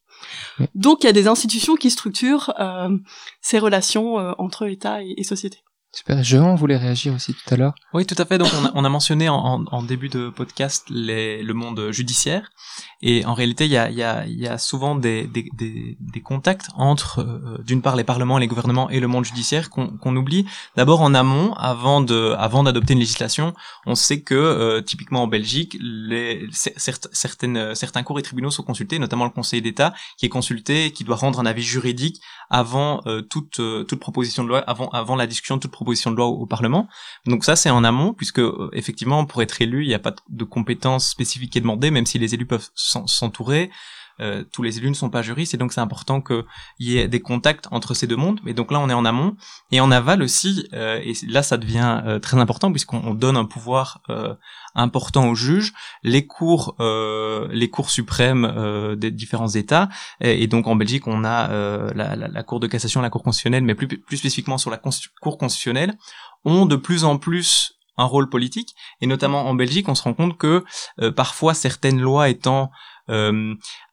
Donc 0.74 1.04
il 1.04 1.06
y 1.06 1.10
a 1.10 1.12
des 1.12 1.28
institutions 1.28 1.76
qui 1.76 1.90
structurent 1.90 2.52
euh, 2.58 2.96
ces 3.40 3.58
relations 3.58 4.18
euh, 4.18 4.32
entre 4.38 4.66
État 4.66 5.02
et, 5.02 5.14
et 5.16 5.24
société. 5.24 5.58
Super. 5.96 6.22
Jean 6.22 6.54
voulait 6.56 6.76
réagir 6.76 7.14
aussi 7.14 7.32
tout 7.32 7.54
à 7.54 7.56
l'heure. 7.56 7.74
Oui, 7.94 8.04
tout 8.04 8.14
à 8.18 8.26
fait. 8.26 8.36
Donc, 8.36 8.50
on 8.60 8.66
a, 8.66 8.72
on 8.74 8.84
a 8.84 8.88
mentionné 8.90 9.30
en, 9.30 9.64
en, 9.64 9.82
début 9.82 10.10
de 10.10 10.28
podcast 10.28 10.84
les, 10.90 11.42
le 11.42 11.54
monde 11.54 11.90
judiciaire. 11.90 12.50
Et 13.00 13.24
en 13.24 13.32
réalité, 13.32 13.64
il 13.64 13.70
y 13.70 13.78
a, 13.78 13.90
y, 13.90 14.02
a, 14.02 14.26
y 14.26 14.46
a, 14.46 14.58
souvent 14.58 14.94
des, 14.94 15.26
des, 15.26 15.48
des, 15.56 15.96
des 15.98 16.20
contacts 16.20 16.68
entre, 16.76 17.20
euh, 17.20 17.62
d'une 17.64 17.80
part, 17.80 17.96
les 17.96 18.04
parlements, 18.04 18.36
les 18.36 18.46
gouvernements 18.46 18.90
et 18.90 19.00
le 19.00 19.06
monde 19.06 19.24
judiciaire 19.24 19.70
qu'on 19.70 20.16
oublie. 20.16 20.44
D'abord, 20.76 21.00
en 21.00 21.14
amont, 21.14 21.54
avant 21.54 22.02
de, 22.02 22.34
avant 22.36 22.62
d'adopter 22.62 22.92
une 22.92 22.98
législation, 22.98 23.54
on 23.86 23.94
sait 23.94 24.20
que, 24.20 24.34
euh, 24.34 24.82
typiquement 24.82 25.22
en 25.22 25.28
Belgique, 25.28 25.78
les, 25.80 26.46
certaines, 26.50 27.74
certains 27.74 28.02
cours 28.02 28.18
et 28.18 28.22
tribunaux 28.22 28.50
sont 28.50 28.64
consultés, 28.64 28.98
notamment 28.98 29.24
le 29.24 29.30
Conseil 29.30 29.62
d'État, 29.62 29.94
qui 30.18 30.26
est 30.26 30.30
consulté, 30.30 30.92
qui 30.92 31.04
doit 31.04 31.16
rendre 31.16 31.40
un 31.40 31.46
avis 31.46 31.62
juridique 31.62 32.20
avant 32.50 33.00
euh, 33.06 33.22
toute, 33.22 33.62
toute 33.88 33.98
proposition 33.98 34.44
de 34.44 34.48
loi, 34.48 34.58
avant, 34.58 34.90
avant 34.90 35.16
la 35.16 35.26
discussion 35.26 35.56
de 35.56 35.62
toute 35.62 35.70
proposition 35.70 35.85
proposition 35.86 36.10
de 36.10 36.16
loi 36.16 36.26
au, 36.26 36.46
Parlement. 36.46 36.88
Donc 37.26 37.44
ça, 37.44 37.54
c'est 37.54 37.70
en 37.70 37.84
amont, 37.84 38.12
puisque 38.12 38.40
euh, 38.40 38.70
effectivement, 38.72 39.24
pour 39.24 39.42
être 39.42 39.62
élu, 39.62 39.84
il 39.84 39.88
n'y 39.88 39.94
a 39.94 40.00
pas 40.00 40.14
de 40.28 40.44
compétences 40.44 41.08
spécifiques 41.08 41.52
qui 41.52 41.58
est 41.58 41.60
demandée, 41.60 41.90
même 41.90 42.06
si 42.06 42.18
les 42.18 42.34
élus 42.34 42.46
peuvent 42.46 42.68
s'entourer. 42.74 43.70
Euh, 44.20 44.44
tous 44.50 44.62
les 44.62 44.78
élus 44.78 44.88
ne 44.88 44.94
sont 44.94 45.10
pas 45.10 45.20
juristes 45.20 45.52
et 45.52 45.58
donc 45.58 45.72
c'est 45.72 45.80
important 45.80 46.22
qu'il 46.22 46.44
y 46.78 46.98
ait 46.98 47.08
des 47.08 47.20
contacts 47.20 47.66
entre 47.70 47.94
ces 47.94 48.06
deux 48.06 48.16
mondes. 48.16 48.40
Et 48.46 48.54
donc 48.54 48.70
là, 48.70 48.80
on 48.80 48.88
est 48.88 48.94
en 48.94 49.04
amont 49.04 49.36
et 49.70 49.80
en 49.80 49.90
aval 49.90 50.22
aussi. 50.22 50.68
Euh, 50.72 51.00
et 51.02 51.12
là, 51.28 51.42
ça 51.42 51.56
devient 51.56 52.02
euh, 52.06 52.18
très 52.18 52.38
important 52.38 52.70
puisqu'on 52.70 53.14
donne 53.14 53.36
un 53.36 53.44
pouvoir 53.44 54.00
euh, 54.08 54.34
important 54.74 55.28
aux 55.28 55.34
juges, 55.34 55.72
les 56.02 56.26
cours, 56.26 56.76
les 56.78 57.70
cours 57.70 57.90
suprêmes 57.90 58.94
des 58.96 59.10
différents 59.10 59.48
États. 59.48 59.88
Et, 60.20 60.46
donc 60.46 60.66
en 60.66 60.76
Belgique, 60.76 61.06
on 61.06 61.24
a 61.24 61.48
la, 61.94 62.42
Cour 62.42 62.60
de 62.60 62.66
cassation, 62.66 63.00
la 63.00 63.08
Cour 63.08 63.22
constitutionnelle, 63.22 63.64
mais 63.64 63.74
plus, 63.74 63.88
plus 63.88 64.18
spécifiquement 64.18 64.58
sur 64.58 64.70
la 64.70 64.76
Cour 64.76 65.38
constitutionnelle, 65.38 65.96
ont 66.44 66.66
de 66.66 66.76
plus 66.76 67.04
en 67.04 67.16
plus 67.16 67.72
un 67.96 68.04
rôle 68.04 68.28
politique 68.28 68.74
et 69.00 69.06
notamment 69.06 69.46
en 69.46 69.54
Belgique 69.54 69.88
on 69.88 69.94
se 69.94 70.02
rend 70.02 70.12
compte 70.12 70.36
que 70.36 70.62
parfois 71.16 71.54
certaines 71.54 71.98
lois 71.98 72.28
étant 72.28 72.70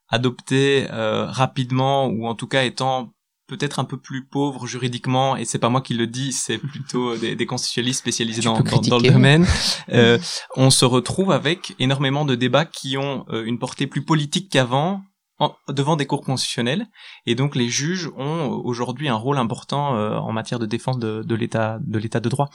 adopté 0.10 0.88
euh, 0.92 1.26
rapidement 1.26 2.08
ou 2.08 2.28
en 2.28 2.36
tout 2.36 2.48
cas 2.48 2.64
étant 2.64 3.14
peut-être 3.48 3.80
un 3.80 3.84
peu 3.84 3.98
plus 3.98 4.26
pauvre 4.26 4.68
juridiquement, 4.68 5.36
et 5.36 5.46
c'est 5.46 5.60
pas 5.60 5.70
moi 5.70 5.82
qui 5.82 5.94
le 5.94 6.08
dis, 6.08 6.32
c'est 6.32 6.58
plutôt 6.58 7.18
des, 7.18 7.36
des 7.36 7.46
constitutionnalistes 7.46 8.00
spécialisés 8.00 8.42
dans, 8.42 8.60
dans, 8.60 9.00
le 9.00 9.12
domaine, 9.12 9.46
euh, 9.90 10.18
on 10.56 10.70
se 10.70 10.86
retrouve 10.86 11.32
avec 11.32 11.76
énormément 11.78 12.26
de 12.26 12.36
débats 12.36 12.66
qui 12.66 12.98
ont 12.98 13.26
euh, 13.30 13.44
une 13.46 13.60
portée 13.60 13.86
plus 13.86 14.04
politique 14.04 14.50
qu'avant, 14.50 15.02
devant 15.68 15.96
des 15.96 16.06
cours 16.06 16.22
constitutionnels 16.22 16.88
et 17.26 17.36
donc 17.36 17.56
les 17.56 17.68
juges 17.68 18.10
ont 18.18 18.62
aujourd'hui 18.64 19.10
un 19.10 19.16
rôle 19.16 19.38
important 19.38 19.96
euh, 19.96 20.16
en 20.16 20.32
matière 20.32 20.60
de 20.60 20.66
défense 20.66 21.00
de, 21.00 21.22
de 21.24 21.36
l'état 21.36 21.80
de 21.82 22.00
l'état 22.00 22.20
de 22.20 22.30
droit 22.30 22.50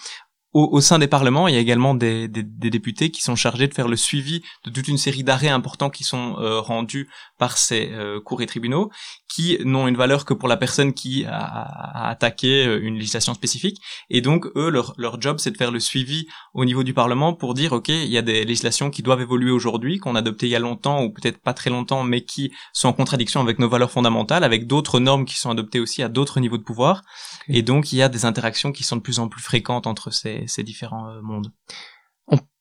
au, 0.55 0.81
sein 0.81 0.99
des 0.99 1.07
parlements, 1.09 1.47
il 1.47 1.55
y 1.55 1.59
a 1.59 1.61
également 1.61 1.95
des, 1.95 2.27
des, 2.27 2.43
des, 2.43 2.71
députés 2.71 3.11
qui 3.11 3.21
sont 3.21 3.37
chargés 3.37 3.69
de 3.69 3.75
faire 3.75 3.87
le 3.87 3.97
suivi 3.97 4.43
de 4.65 4.71
toute 4.71 4.89
une 4.89 4.97
série 4.97 5.23
d'arrêts 5.23 5.49
importants 5.49 5.91
qui 5.91 6.05
sont 6.05 6.37
euh, 6.39 6.61
rendus 6.61 7.09
par 7.37 7.59
ces 7.59 7.91
euh, 7.93 8.19
cours 8.21 8.41
et 8.41 8.47
tribunaux, 8.47 8.91
qui 9.29 9.59
n'ont 9.65 9.87
une 9.89 9.97
valeur 9.97 10.25
que 10.25 10.33
pour 10.33 10.49
la 10.49 10.57
personne 10.57 10.95
qui 10.95 11.27
a, 11.27 11.37
a, 11.37 12.09
attaqué 12.09 12.67
euh, 12.67 12.81
une 12.83 12.95
législation 12.95 13.35
spécifique. 13.35 13.81
Et 14.09 14.23
donc, 14.23 14.47
eux, 14.57 14.71
leur, 14.71 14.95
leur 14.97 15.21
job, 15.21 15.37
c'est 15.39 15.51
de 15.51 15.57
faire 15.57 15.71
le 15.71 15.81
suivi 15.81 16.27
au 16.55 16.65
niveau 16.65 16.83
du 16.83 16.95
Parlement 16.95 17.35
pour 17.35 17.53
dire, 17.53 17.73
OK, 17.73 17.91
il 17.91 18.09
y 18.09 18.17
a 18.17 18.23
des 18.23 18.45
législations 18.45 18.91
qui 18.91 19.03
doivent 19.03 19.21
évoluer 19.21 19.51
aujourd'hui, 19.51 19.99
qu'on 19.99 20.15
a 20.15 20.21
adoptées 20.21 20.47
il 20.47 20.51
y 20.51 20.57
a 20.57 20.61
longtemps 20.61 21.03
ou 21.03 21.11
peut-être 21.11 21.43
pas 21.43 21.53
très 21.53 21.69
longtemps, 21.69 22.05
mais 22.05 22.23
qui 22.23 22.53
sont 22.73 22.89
en 22.89 22.95
contradiction 22.95 23.41
avec 23.43 23.59
nos 23.59 23.69
valeurs 23.69 23.91
fondamentales, 23.91 24.45
avec 24.45 24.67
d'autres 24.67 24.99
normes 24.99 25.27
qui 25.27 25.37
sont 25.37 25.51
adoptées 25.51 25.79
aussi 25.79 26.03
à 26.03 26.09
d'autres 26.09 26.41
niveaux 26.41 26.59
de 26.59 26.63
pouvoir. 26.63 27.03
Et 27.49 27.63
donc, 27.63 27.93
il 27.93 27.97
y 27.97 28.03
a 28.03 28.09
des 28.09 28.25
interactions 28.25 28.73
qui 28.73 28.83
sont 28.83 28.97
de 28.97 29.03
plus 29.03 29.19
en 29.19 29.29
plus 29.29 29.43
fréquentes 29.43 29.87
entre 29.87 30.11
ces, 30.11 30.38
ces 30.47 30.63
différents 30.63 31.09
euh, 31.09 31.21
mondes. 31.23 31.53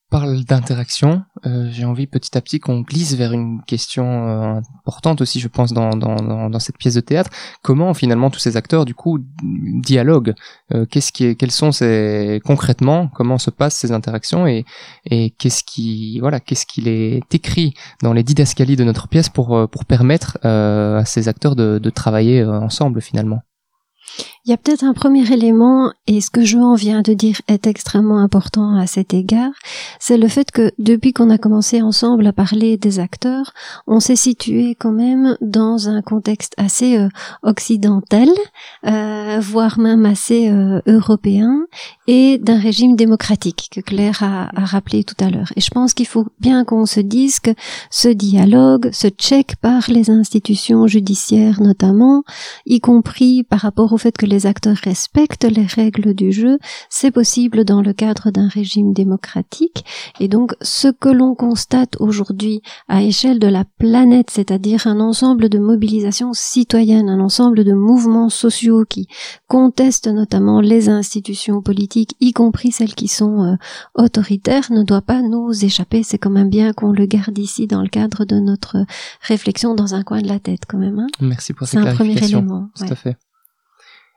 Parle 0.10 0.46
d'interaction, 0.46 1.24
euh, 1.46 1.68
j'ai 1.70 1.84
envie 1.84 2.08
petit 2.08 2.38
à 2.38 2.42
petit 2.42 2.62
qu'on 2.62 2.80
glisse 2.80 3.16
vers 3.16 3.34
une 3.34 3.62
question 3.63 4.06
euh, 4.30 4.62
importante 4.86 5.20
aussi, 5.20 5.42
je 5.42 5.50
pense, 5.50 5.74
dans, 5.74 6.60
cette 6.60 6.78
pièce 6.78 6.94
de 6.94 7.02
théâtre. 7.02 7.30
Comment 7.62 7.94
finalement 7.94 8.30
tous 8.30 8.40
ces 8.40 8.56
acteurs, 8.56 8.86
du 8.86 8.96
coup, 8.96 9.20
dialoguent? 9.44 10.34
Qu'est-ce 10.90 11.12
qui, 11.12 11.36
quels 11.36 11.52
sont 11.52 11.74
ces 11.74 12.40
concrètement 12.46 13.10
Comment 13.16 13.38
se 13.38 13.50
passent 13.50 13.76
ces 13.76 13.92
interactions 13.92 14.48
et, 14.48 14.63
qu'est-ce 15.38 15.66
qui, 15.66 16.22
voilà, 16.22 16.40
qu'est-ce 16.40 16.66
qu'il 16.66 16.88
est 16.88 17.36
écrit 17.36 17.74
dans 18.02 18.13
les 18.13 18.24
didascalies 18.24 18.78
de 18.78 18.86
notre 18.86 19.10
pièce 19.10 19.28
pour 19.28 19.68
permettre 19.90 20.38
à 20.46 21.04
ces 21.04 21.28
acteurs 21.28 21.58
de 21.58 21.90
travailler 21.90 22.46
ensemble 22.46 23.02
finalement? 23.02 23.42
Il 24.47 24.51
y 24.51 24.53
a 24.53 24.57
peut-être 24.57 24.86
un 24.86 24.93
premier 24.93 25.29
élément, 25.33 25.91
et 26.07 26.21
ce 26.21 26.31
que 26.31 26.41
Joan 26.41 26.77
vient 26.77 27.01
de 27.01 27.13
dire 27.13 27.41
est 27.49 27.67
extrêmement 27.67 28.19
important 28.19 28.77
à 28.77 28.88
cet 28.88 29.13
égard, 29.13 29.51
c'est 29.99 30.15
le 30.15 30.29
fait 30.29 30.51
que 30.51 30.71
depuis 30.79 31.12
qu'on 31.12 31.29
a 31.29 31.38
commencé 31.38 31.81
ensemble 31.81 32.25
à 32.25 32.31
parler 32.31 32.77
des 32.77 32.99
acteurs, 32.99 33.51
on 33.88 33.99
s'est 33.99 34.15
situé 34.15 34.75
quand 34.79 34.93
même 34.93 35.36
dans 35.41 35.89
un 35.89 36.01
contexte 36.01 36.53
assez 36.55 36.97
euh, 36.97 37.10
occidental, 37.43 38.29
euh, 38.86 39.41
voire 39.41 39.79
même 39.79 40.05
assez 40.05 40.49
euh, 40.49 40.79
européen, 40.88 41.65
et 42.07 42.38
d'un 42.38 42.57
régime 42.57 42.95
démocratique 42.95 43.69
que 43.73 43.81
Claire 43.81 44.23
a, 44.23 44.49
a 44.55 44.63
rappelé 44.63 45.03
tout 45.03 45.21
à 45.21 45.29
l'heure. 45.29 45.51
Et 45.57 45.62
je 45.62 45.71
pense 45.71 45.93
qu'il 45.93 46.07
faut 46.07 46.27
bien 46.39 46.63
qu'on 46.63 46.86
se 46.86 47.01
dise 47.01 47.41
que 47.41 47.51
ce 47.91 48.07
dialogue, 48.07 48.91
ce 48.93 49.10
check 49.10 49.57
par 49.57 49.89
les 49.89 50.10
institutions 50.10 50.88
judiciaires 50.88 51.62
notamment, 51.62 52.23
y 52.65 52.79
compris 52.79 53.43
par 53.43 53.60
rapport 53.60 53.91
au 53.91 53.97
fait 53.97 54.15
que 54.15 54.25
les 54.25 54.37
les 54.38 54.45
acteurs 54.45 54.78
respectent 54.78 55.45
les 55.45 55.65
règles 55.65 56.13
du 56.13 56.32
jeu, 56.32 56.60
c'est 56.91 57.10
possible 57.10 57.65
dans 57.65 57.82
le 57.82 57.91
cadre 57.91 58.30
d'un 58.30 58.47
régime 58.47 58.93
démocratique. 58.93 59.84
Et 60.19 60.28
donc, 60.28 60.54
ce 60.62 60.89
que 60.89 61.10
l'on 61.10 61.34
constate 61.34 62.00
aujourd'hui 62.00 62.62
à 62.88 63.02
échelle 63.02 63.39
de 63.39 63.47
la 63.47 63.65
planète, 63.80 64.30
c'est-à-dire 64.30 64.86
un 64.86 65.00
ensemble 65.00 65.50
de 65.50 65.58
mobilisations 65.58 66.34
citoyennes, 66.34 67.10
un 67.10 67.19
ensemble 67.19 67.63
de 67.63 67.73
mouvements 67.73 68.30
sociaux 68.30 68.86
qui 68.88 69.08
contestent 69.47 70.08
notamment 70.08 70.62
les 70.62 70.88
institutions 70.88 71.63
politiques, 71.63 72.15
y 72.19 72.32
compris 72.32 72.71
celles 72.71 72.93
qui 72.93 73.08
sont 73.08 73.43
euh, 73.43 73.56
autoritaires, 73.95 74.71
ne 74.71 74.84
doit 74.84 75.02
pas 75.02 75.23
nous 75.23 75.65
échapper. 75.65 76.04
C'est 76.04 76.19
quand 76.19 76.30
même 76.30 76.52
bien 76.52 76.73
qu'on 76.73 76.91
le 76.91 77.08
garde 77.08 77.39
ici 77.39 77.65
dans 77.65 77.82
le 77.82 77.89
cadre 77.89 78.23
de 78.23 78.36
notre 78.36 78.86
réflexion 79.21 79.73
dans 79.73 79.95
un 79.95 80.04
coin 80.04 80.21
de 80.21 80.28
la 80.28 80.38
tête 80.38 80.62
quand 80.67 80.78
même. 80.78 81.00
Hein. 81.00 81.08
Merci 81.21 81.54
pour 81.54 81.65
C'est 81.65 81.80
cette 81.80 81.88
un 81.88 81.95
premier 81.95 82.23
élément. 82.23 82.69
Tout 82.76 82.84
ouais. 82.84 82.91
à 82.91 82.95
fait. 82.95 83.17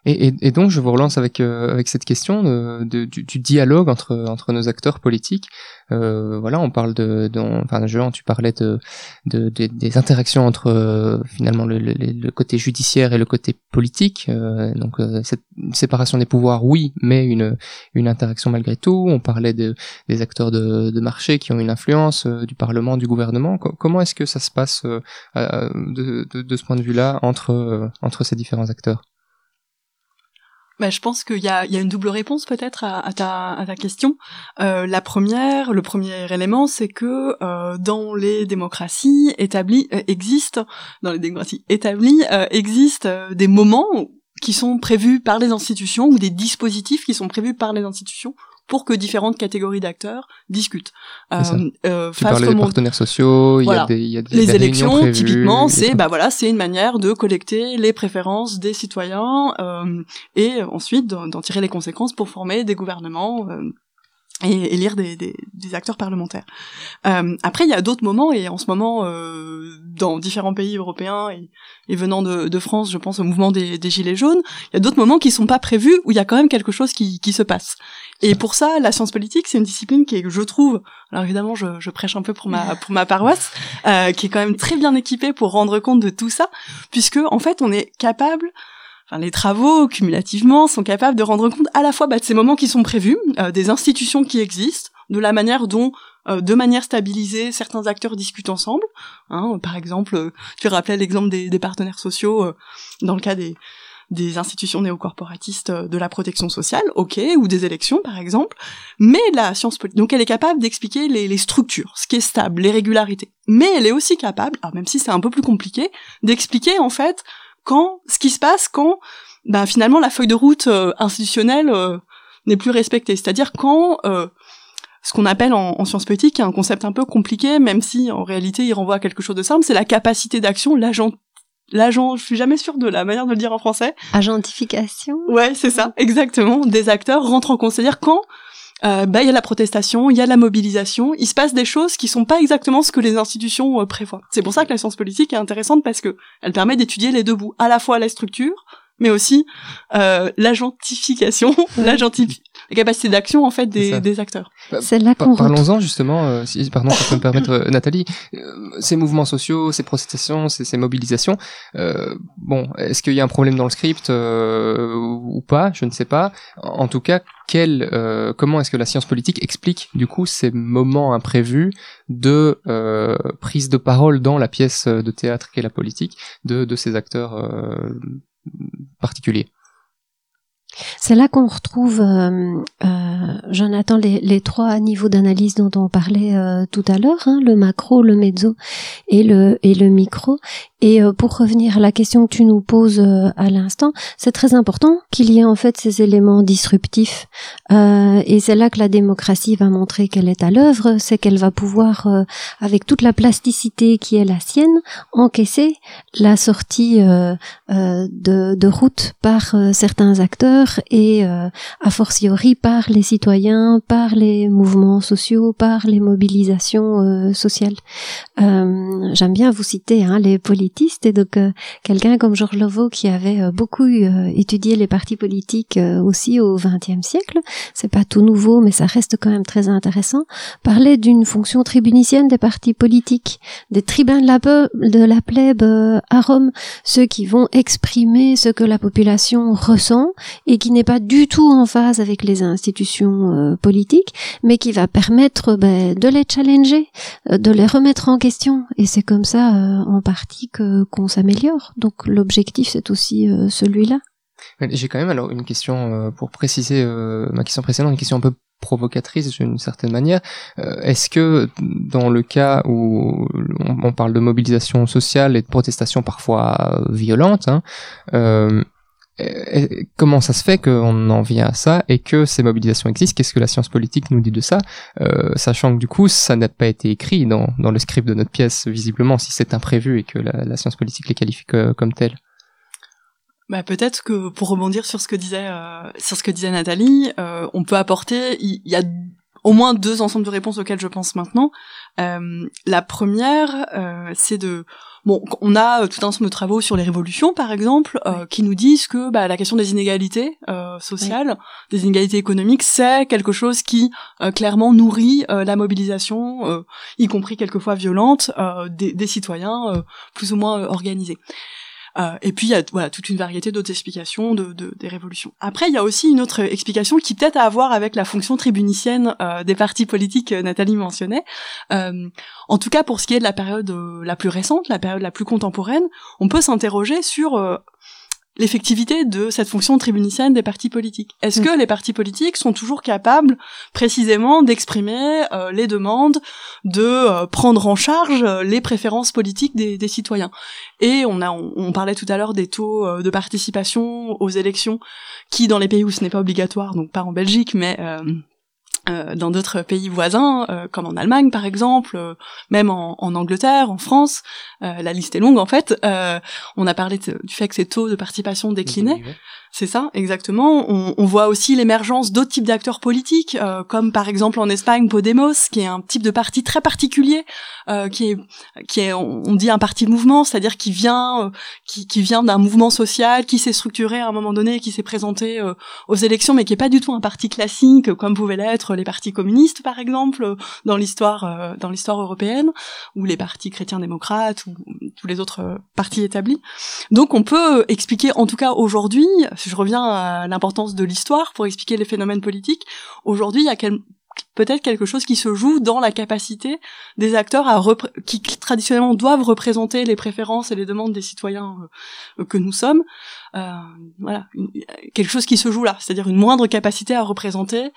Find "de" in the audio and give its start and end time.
2.43-2.85, 2.85-3.05, 6.95-7.29, 7.29-7.41, 8.53-8.79, 9.27-9.49, 9.51-9.67, 19.53-19.75, 20.51-20.91, 20.91-21.01, 25.35-26.57, 26.77-26.83, 56.99-57.13, 72.23-72.49, 72.49-72.59, 86.01-86.11, 91.17-91.25, 92.21-92.25, 95.11-95.19, 96.41-96.55, 105.89-105.99, 120.27-120.35, 129.37-129.43, 132.79-132.89, 133.27-133.31, 172.09-172.61, 173.69-173.77, 174.89-175.11, 176.45-176.65, 176.65-176.77, 208.11-208.55, 208.55-208.69, 234.21-234.27, 234.39-235.05, 245.95-246.09, 247.29-247.51, 264.13-264.21, 265.41-265.47, 274.31-274.41, 278.07-278.15, 290.25-290.31, 294.39-294.65, 296.27-296.31, 314.35-314.53, 314.53-314.73, 323.19-323.25, 329.05-329.29, 336.65-336.83, 343.03-343.11, 357.89-357.97, 366.03-366.11, 390.75-390.85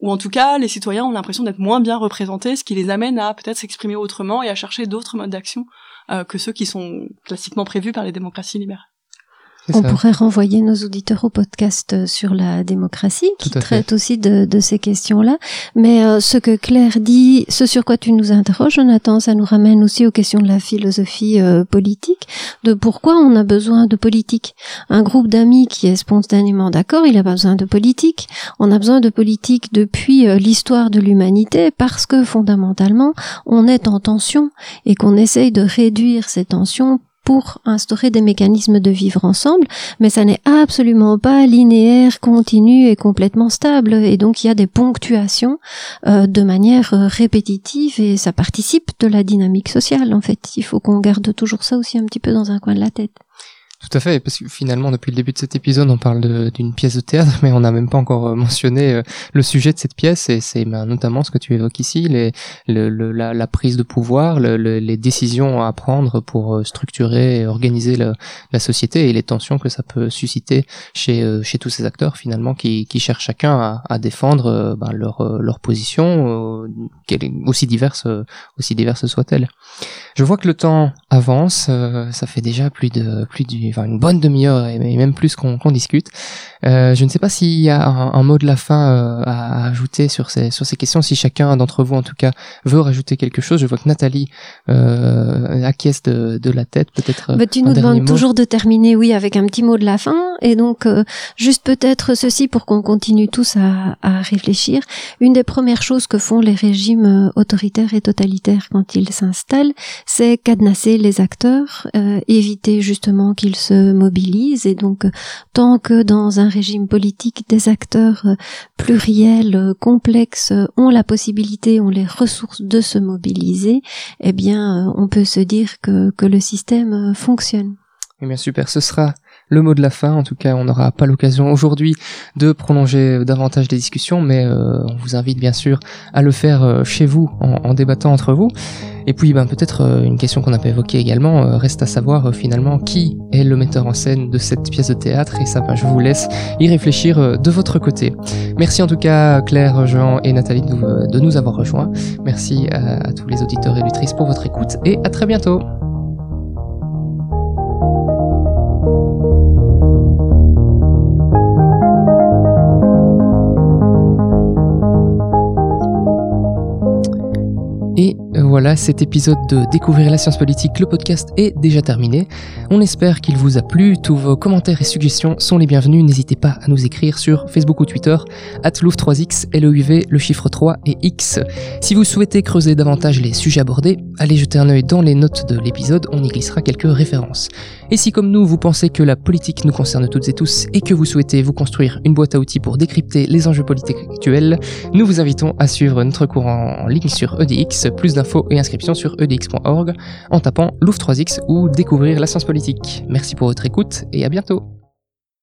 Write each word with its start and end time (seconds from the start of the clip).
ou 0.00 0.10
en 0.10 0.18
tout 0.18 0.30
cas 0.30 0.58
les 0.58 0.68
citoyens 0.68 1.04
ont 1.04 1.12
l'impression 1.12 1.44
d'être 1.44 1.60
moins 1.60 1.80
bien 1.80 1.96
représentés, 1.96 2.56
ce 2.56 2.64
qui 2.64 2.74
les 2.74 2.90
amène 2.90 3.18
à 3.18 3.34
peut-être 3.34 3.56
s'exprimer 3.56 3.96
autrement 3.96 4.42
et 4.42 4.48
à 4.48 4.54
chercher 4.54 4.86
d'autres 4.86 5.16
modes 5.16 5.30
d'action 5.30 5.66
euh, 6.10 6.24
que 6.24 6.38
ceux 6.38 6.52
qui 6.52 6.66
sont 6.66 7.06
classiquement 7.24 7.64
prévus 7.64 7.92
par 7.92 8.04
les 8.04 8.12
démocraties 8.12 8.58
libérales. 8.58 8.91
On 9.72 9.82
pourrait 9.82 10.10
renvoyer 10.10 10.60
nos 10.60 10.74
auditeurs 10.74 11.22
au 11.22 11.30
podcast 11.30 11.92
euh, 11.92 12.06
sur 12.06 12.34
la 12.34 12.64
démocratie, 12.64 13.30
qui 13.38 13.48
traite 13.50 13.92
aussi 13.92 14.18
de, 14.18 14.44
de 14.44 14.58
ces 14.58 14.80
questions-là. 14.80 15.38
Mais 15.76 16.04
euh, 16.04 16.18
ce 16.18 16.36
que 16.36 16.56
Claire 16.56 16.98
dit, 16.98 17.44
ce 17.48 17.64
sur 17.66 17.84
quoi 17.84 17.96
tu 17.96 18.12
nous 18.12 18.32
interroges, 18.32 18.74
Jonathan, 18.74 19.20
ça 19.20 19.34
nous 19.34 19.44
ramène 19.44 19.84
aussi 19.84 20.04
aux 20.04 20.10
questions 20.10 20.40
de 20.40 20.48
la 20.48 20.58
philosophie 20.58 21.40
euh, 21.40 21.64
politique, 21.64 22.26
de 22.64 22.74
pourquoi 22.74 23.14
on 23.14 23.36
a 23.36 23.44
besoin 23.44 23.86
de 23.86 23.94
politique. 23.94 24.56
Un 24.90 25.04
groupe 25.04 25.28
d'amis 25.28 25.68
qui 25.68 25.86
est 25.86 25.96
spontanément 25.96 26.70
d'accord, 26.70 27.06
il 27.06 27.16
a 27.16 27.22
pas 27.22 27.32
besoin 27.32 27.54
de 27.54 27.64
politique. 27.64 28.28
On 28.58 28.72
a 28.72 28.78
besoin 28.78 29.00
de 29.00 29.10
politique 29.10 29.72
depuis 29.72 30.26
l'histoire 30.38 30.90
de 30.90 30.98
l'humanité, 30.98 31.70
parce 31.70 32.06
que 32.06 32.24
fondamentalement, 32.24 33.14
on 33.46 33.68
est 33.68 33.86
en 33.86 34.00
tension 34.00 34.50
et 34.86 34.96
qu'on 34.96 35.16
essaye 35.16 35.52
de 35.52 35.62
réduire 35.62 36.28
ces 36.28 36.44
tensions 36.44 36.98
pour 37.24 37.58
instaurer 37.64 38.10
des 38.10 38.20
mécanismes 38.20 38.80
de 38.80 38.90
vivre 38.90 39.24
ensemble, 39.24 39.66
mais 40.00 40.10
ça 40.10 40.24
n'est 40.24 40.40
absolument 40.44 41.18
pas 41.18 41.46
linéaire, 41.46 42.20
continu 42.20 42.88
et 42.88 42.96
complètement 42.96 43.48
stable. 43.48 43.94
Et 43.94 44.16
donc 44.16 44.42
il 44.42 44.48
y 44.48 44.50
a 44.50 44.54
des 44.54 44.66
ponctuations 44.66 45.58
euh, 46.06 46.26
de 46.26 46.42
manière 46.42 46.94
euh, 46.94 47.06
répétitive 47.06 48.00
et 48.00 48.16
ça 48.16 48.32
participe 48.32 48.90
de 49.00 49.06
la 49.06 49.22
dynamique 49.22 49.68
sociale. 49.68 50.12
En 50.14 50.20
fait, 50.20 50.56
il 50.56 50.62
faut 50.62 50.80
qu'on 50.80 51.00
garde 51.00 51.34
toujours 51.34 51.62
ça 51.62 51.76
aussi 51.76 51.98
un 51.98 52.04
petit 52.04 52.20
peu 52.20 52.32
dans 52.32 52.50
un 52.50 52.58
coin 52.58 52.74
de 52.74 52.80
la 52.80 52.90
tête. 52.90 53.12
Tout 53.82 53.98
à 53.98 54.00
fait, 54.00 54.20
parce 54.20 54.38
que 54.38 54.48
finalement, 54.48 54.92
depuis 54.92 55.10
le 55.10 55.16
début 55.16 55.32
de 55.32 55.38
cet 55.38 55.56
épisode, 55.56 55.90
on 55.90 55.98
parle 55.98 56.50
d'une 56.52 56.72
pièce 56.72 56.94
de 56.94 57.00
théâtre, 57.00 57.38
mais 57.42 57.50
on 57.50 57.60
n'a 57.60 57.72
même 57.72 57.88
pas 57.88 57.98
encore 57.98 58.28
euh, 58.28 58.34
mentionné 58.36 58.94
euh, 58.94 59.02
le 59.32 59.42
sujet 59.42 59.72
de 59.72 59.78
cette 59.78 59.96
pièce, 59.96 60.28
et 60.30 60.40
c'est 60.40 60.64
ben, 60.64 60.86
notamment 60.86 61.24
ce 61.24 61.32
que 61.32 61.38
tu 61.38 61.54
évoques 61.54 61.80
ici, 61.80 62.02
les, 62.02 62.32
le, 62.68 62.88
la, 62.88 63.34
la, 63.34 63.46
prise 63.48 63.76
de 63.76 63.82
pouvoir, 63.82 64.38
le, 64.38 64.56
les 64.56 64.96
décisions 64.96 65.62
à 65.62 65.72
prendre 65.72 66.20
pour 66.20 66.54
euh, 66.54 66.64
structurer 66.64 67.40
et 67.40 67.46
organiser 67.46 67.96
la, 67.96 68.12
la, 68.52 68.60
société, 68.60 69.10
et 69.10 69.12
les 69.12 69.24
tensions 69.24 69.58
que 69.58 69.68
ça 69.68 69.82
peut 69.82 70.10
susciter 70.10 70.64
chez, 70.94 71.40
chez 71.42 71.58
tous 71.58 71.70
ces 71.70 71.84
acteurs, 71.84 72.16
finalement, 72.16 72.54
qui, 72.54 72.86
qui 72.86 73.00
cherchent 73.00 73.24
chacun 73.24 73.58
à, 73.58 73.82
à 73.88 73.98
défendre 73.98 74.76
ben, 74.78 74.92
leur, 74.92 75.38
leur 75.40 75.58
position, 75.58 76.68
aussi 77.46 77.66
diverse, 77.66 78.06
aussi 78.58 78.74
diverse 78.76 79.06
soit-elle. 79.06 79.48
Je 80.16 80.22
vois 80.22 80.36
que 80.36 80.46
le 80.46 80.54
temps 80.54 80.92
avance, 81.10 81.68
ça 82.12 82.26
fait 82.26 82.40
déjà 82.40 82.70
plus 82.70 82.90
de 82.90 83.24
plus 83.24 83.44
du 83.44 83.71
enfin 83.72 83.84
une 83.84 83.98
bonne 83.98 84.20
demi-heure 84.20 84.66
et 84.66 84.78
même 84.78 85.14
plus 85.14 85.36
qu'on 85.36 85.70
discute. 85.70 86.08
Euh, 86.64 86.94
je 86.94 87.04
ne 87.04 87.08
sais 87.08 87.18
pas 87.18 87.28
s'il 87.28 87.60
y 87.60 87.70
a 87.70 87.88
un, 87.88 88.22
mot 88.22 88.38
de 88.38 88.46
la 88.46 88.56
fin 88.56 88.92
euh, 88.92 89.22
à, 89.26 89.66
ajouter 89.66 90.08
sur 90.08 90.30
ces 90.30 90.50
sur 90.50 90.64
ces 90.64 90.76
questions. 90.76 91.02
Si 91.02 91.16
chacun 91.16 91.56
d'entre 91.56 91.82
vous, 91.82 91.96
en 91.96 92.02
tout 92.02 92.14
cas, 92.16 92.30
veut 92.64 92.80
rajouter 92.80 93.16
quelque 93.16 93.42
chose, 93.42 93.60
je 93.60 93.66
vois 93.66 93.78
que 93.78 93.88
Nathalie 93.88 94.28
euh, 94.68 95.64
acquiesce 95.64 96.02
de, 96.02 96.38
de 96.38 96.50
la 96.50 96.64
tête, 96.64 96.90
peut-être. 96.92 97.36
Bah, 97.36 97.46
tu 97.46 97.62
nous 97.62 97.74
demandes 97.74 98.06
toujours 98.06 98.34
de 98.34 98.44
terminer, 98.44 98.94
oui, 98.94 99.12
avec 99.12 99.36
un 99.36 99.46
petit 99.46 99.62
mot 99.62 99.76
de 99.76 99.84
la 99.84 99.98
fin, 99.98 100.36
et 100.40 100.54
donc 100.54 100.86
euh, 100.86 101.04
juste 101.36 101.64
peut-être 101.64 102.14
ceci 102.14 102.46
pour 102.46 102.64
qu'on 102.64 102.82
continue 102.82 103.28
tous 103.28 103.56
à, 103.56 103.96
à 104.02 104.22
réfléchir. 104.22 104.82
Une 105.20 105.32
des 105.32 105.44
premières 105.44 105.82
choses 105.82 106.06
que 106.06 106.18
font 106.18 106.40
les 106.40 106.54
régimes 106.54 107.32
autoritaires 107.34 107.94
et 107.94 108.00
totalitaires 108.00 108.68
quand 108.70 108.94
ils 108.94 109.12
s'installent, 109.12 109.72
c'est 110.06 110.38
cadenasser 110.38 110.98
les 110.98 111.20
acteurs, 111.20 111.88
éviter 112.28 112.80
justement 112.80 113.34
qu'ils 113.34 113.56
se 113.62 113.92
mobilisent, 113.92 114.66
et 114.66 114.74
donc 114.74 115.06
tant 115.52 115.78
que 115.78 116.02
dans 116.02 116.40
un 116.40 116.48
régime 116.48 116.88
politique, 116.88 117.44
des 117.48 117.68
acteurs 117.68 118.22
euh, 118.26 118.34
pluriels, 118.76 119.56
euh, 119.56 119.74
complexes, 119.78 120.52
euh, 120.52 120.66
ont 120.76 120.90
la 120.90 121.04
possibilité, 121.04 121.80
ont 121.80 121.88
les 121.88 122.04
ressources 122.04 122.62
de 122.62 122.80
se 122.80 122.98
mobiliser, 122.98 123.82
eh 124.20 124.32
bien, 124.32 124.92
on 124.96 125.08
peut 125.08 125.24
se 125.24 125.40
dire 125.40 125.80
que, 125.80 126.10
que 126.10 126.26
le 126.26 126.40
système 126.40 127.14
fonctionne. 127.14 127.76
Eh 128.20 128.26
bien, 128.26 128.36
super, 128.36 128.68
ce 128.68 128.80
sera 128.80 129.14
le 129.52 129.60
mot 129.60 129.74
de 129.74 129.82
la 129.82 129.90
fin. 129.90 130.12
En 130.14 130.22
tout 130.22 130.34
cas, 130.34 130.54
on 130.54 130.64
n'aura 130.64 130.90
pas 130.92 131.04
l'occasion 131.04 131.52
aujourd'hui 131.52 131.94
de 132.36 132.52
prolonger 132.52 133.24
davantage 133.24 133.70
les 133.70 133.76
discussions, 133.76 134.22
mais 134.22 134.44
euh, 134.44 134.82
on 134.84 134.96
vous 134.96 135.14
invite 135.14 135.38
bien 135.38 135.52
sûr 135.52 135.78
à 136.14 136.22
le 136.22 136.30
faire 136.30 136.62
euh, 136.62 136.84
chez 136.84 137.04
vous 137.04 137.30
en, 137.40 137.74
débattant 137.74 138.12
entre 138.12 138.32
vous. 138.32 138.48
Et 139.06 139.12
puis, 139.12 139.32
ben, 139.34 139.46
peut-être 139.46 139.82
euh, 139.82 140.04
une 140.04 140.16
question 140.16 140.40
qu'on 140.40 140.52
n'a 140.52 140.58
pas 140.58 140.70
évoquée 140.70 140.98
également, 140.98 141.58
reste 141.58 141.82
à 141.82 141.86
savoir 141.86 142.34
finalement 142.34 142.78
qui 142.78 143.18
est 143.32 143.44
le 143.44 143.56
metteur 143.56 143.86
en 143.86 143.92
scène 143.92 144.30
de 144.30 144.38
cette 144.38 144.70
pièce 144.70 144.88
de 144.88 144.94
théâtre, 144.94 145.38
et 145.40 145.44
ça, 145.44 145.60
ben, 145.60 145.74
je 145.74 145.84
vous 145.84 146.00
laisse 146.00 146.28
y 146.58 146.68
réfléchir 146.68 147.38
de 147.38 147.50
votre 147.50 147.78
côté. 147.78 148.14
Merci 148.56 148.82
en 148.82 148.86
tout 148.86 148.96
cas 148.96 149.42
Claire, 149.42 149.86
Jean 149.86 150.20
et 150.24 150.32
Nathalie 150.32 150.62
de, 150.62 151.20
nous 151.20 151.36
avoir 151.36 151.56
rejoints. 151.56 151.90
Merci 152.24 152.68
à, 152.72 153.08
à 153.08 153.12
tous 153.12 153.28
les 153.28 153.42
auditeurs 153.42 153.76
et 153.76 153.82
auditrices 153.82 154.14
pour 154.14 154.26
votre 154.26 154.46
écoute, 154.46 154.78
et 154.86 154.98
à 155.04 155.10
très 155.10 155.26
bientôt. 155.26 155.60
Et 167.96 168.16
voilà, 168.34 168.74
cet 168.74 169.02
épisode 169.02 169.36
de 169.50 169.70
Découvrir 169.70 170.10
la 170.10 170.16
science 170.16 170.38
politique, 170.38 170.78
le 170.78 170.86
podcast 170.86 171.28
est 171.36 171.54
déjà 171.58 171.82
terminé. 171.82 172.26
On 172.70 172.80
espère 172.80 173.20
qu'il 173.20 173.36
vous 173.36 173.58
a 173.58 173.62
plu. 173.62 173.96
Tous 174.02 174.16
vos 174.16 174.34
commentaires 174.34 174.80
et 174.80 174.84
suggestions 174.84 175.36
sont 175.38 175.58
les 175.58 175.66
bienvenus. 175.66 176.02
N'hésitez 176.02 176.36
pas 176.36 176.56
à 176.62 176.68
nous 176.68 176.86
écrire 176.86 177.18
sur 177.18 177.50
Facebook 177.50 177.80
ou 177.80 177.84
Twitter, 177.84 178.16
at 178.62 178.70
3 178.70 179.20
x 179.20 179.46
LEUV, 179.52 180.06
le 180.08 180.18
chiffre 180.18 180.48
3 180.48 180.78
et 180.86 180.96
X. 181.02 181.40
Si 181.82 181.94
vous 181.94 182.04
souhaitez 182.04 182.42
creuser 182.42 182.74
davantage 182.74 183.20
les 183.20 183.34
sujets 183.34 183.60
abordés, 183.60 183.98
allez 184.18 184.36
jeter 184.36 184.58
un 184.58 184.70
œil 184.70 184.84
dans 184.84 185.02
les 185.02 185.14
notes 185.14 185.46
de 185.48 185.60
l'épisode, 185.60 186.06
on 186.12 186.24
y 186.24 186.28
glissera 186.28 186.62
quelques 186.62 186.90
références. 186.90 187.48
Et 187.92 187.98
si 187.98 188.10
comme 188.10 188.30
nous, 188.30 188.46
vous 188.46 188.56
pensez 188.56 188.88
que 188.88 189.02
la 189.02 189.16
politique 189.16 189.66
nous 189.66 189.72
concerne 189.72 190.08
toutes 190.08 190.26
et 190.26 190.32
tous 190.32 190.66
et 190.72 190.80
que 190.80 190.94
vous 190.94 191.04
souhaitez 191.04 191.42
vous 191.42 191.52
construire 191.52 192.00
une 192.06 192.14
boîte 192.14 192.34
à 192.34 192.38
outils 192.38 192.58
pour 192.58 192.78
décrypter 192.78 193.26
les 193.26 193.46
enjeux 193.48 193.64
politiques 193.64 193.98
actuels, 194.10 194.58
nous 194.94 195.04
vous 195.04 195.20
invitons 195.20 195.54
à 195.58 195.66
suivre 195.66 196.02
notre 196.02 196.24
cours 196.24 196.46
en 196.46 196.86
ligne 196.86 197.08
sur 197.08 197.38
EDX 197.38 197.90
plus 197.94 198.14
d'infos 198.14 198.46
et 198.48 198.58
inscriptions 198.58 198.94
sur 198.94 199.14
edx.org 199.20 199.92
en 200.30 200.40
tapant 200.40 200.70
Louvre 200.80 200.96
3X 200.96 201.40
ou 201.48 201.68
découvrir 201.68 202.18
la 202.18 202.26
science 202.26 202.44
politique. 202.44 203.04
Merci 203.10 203.34
pour 203.34 203.48
votre 203.48 203.66
écoute 203.66 204.04
et 204.10 204.24
à 204.24 204.30
bientôt. 204.30 204.81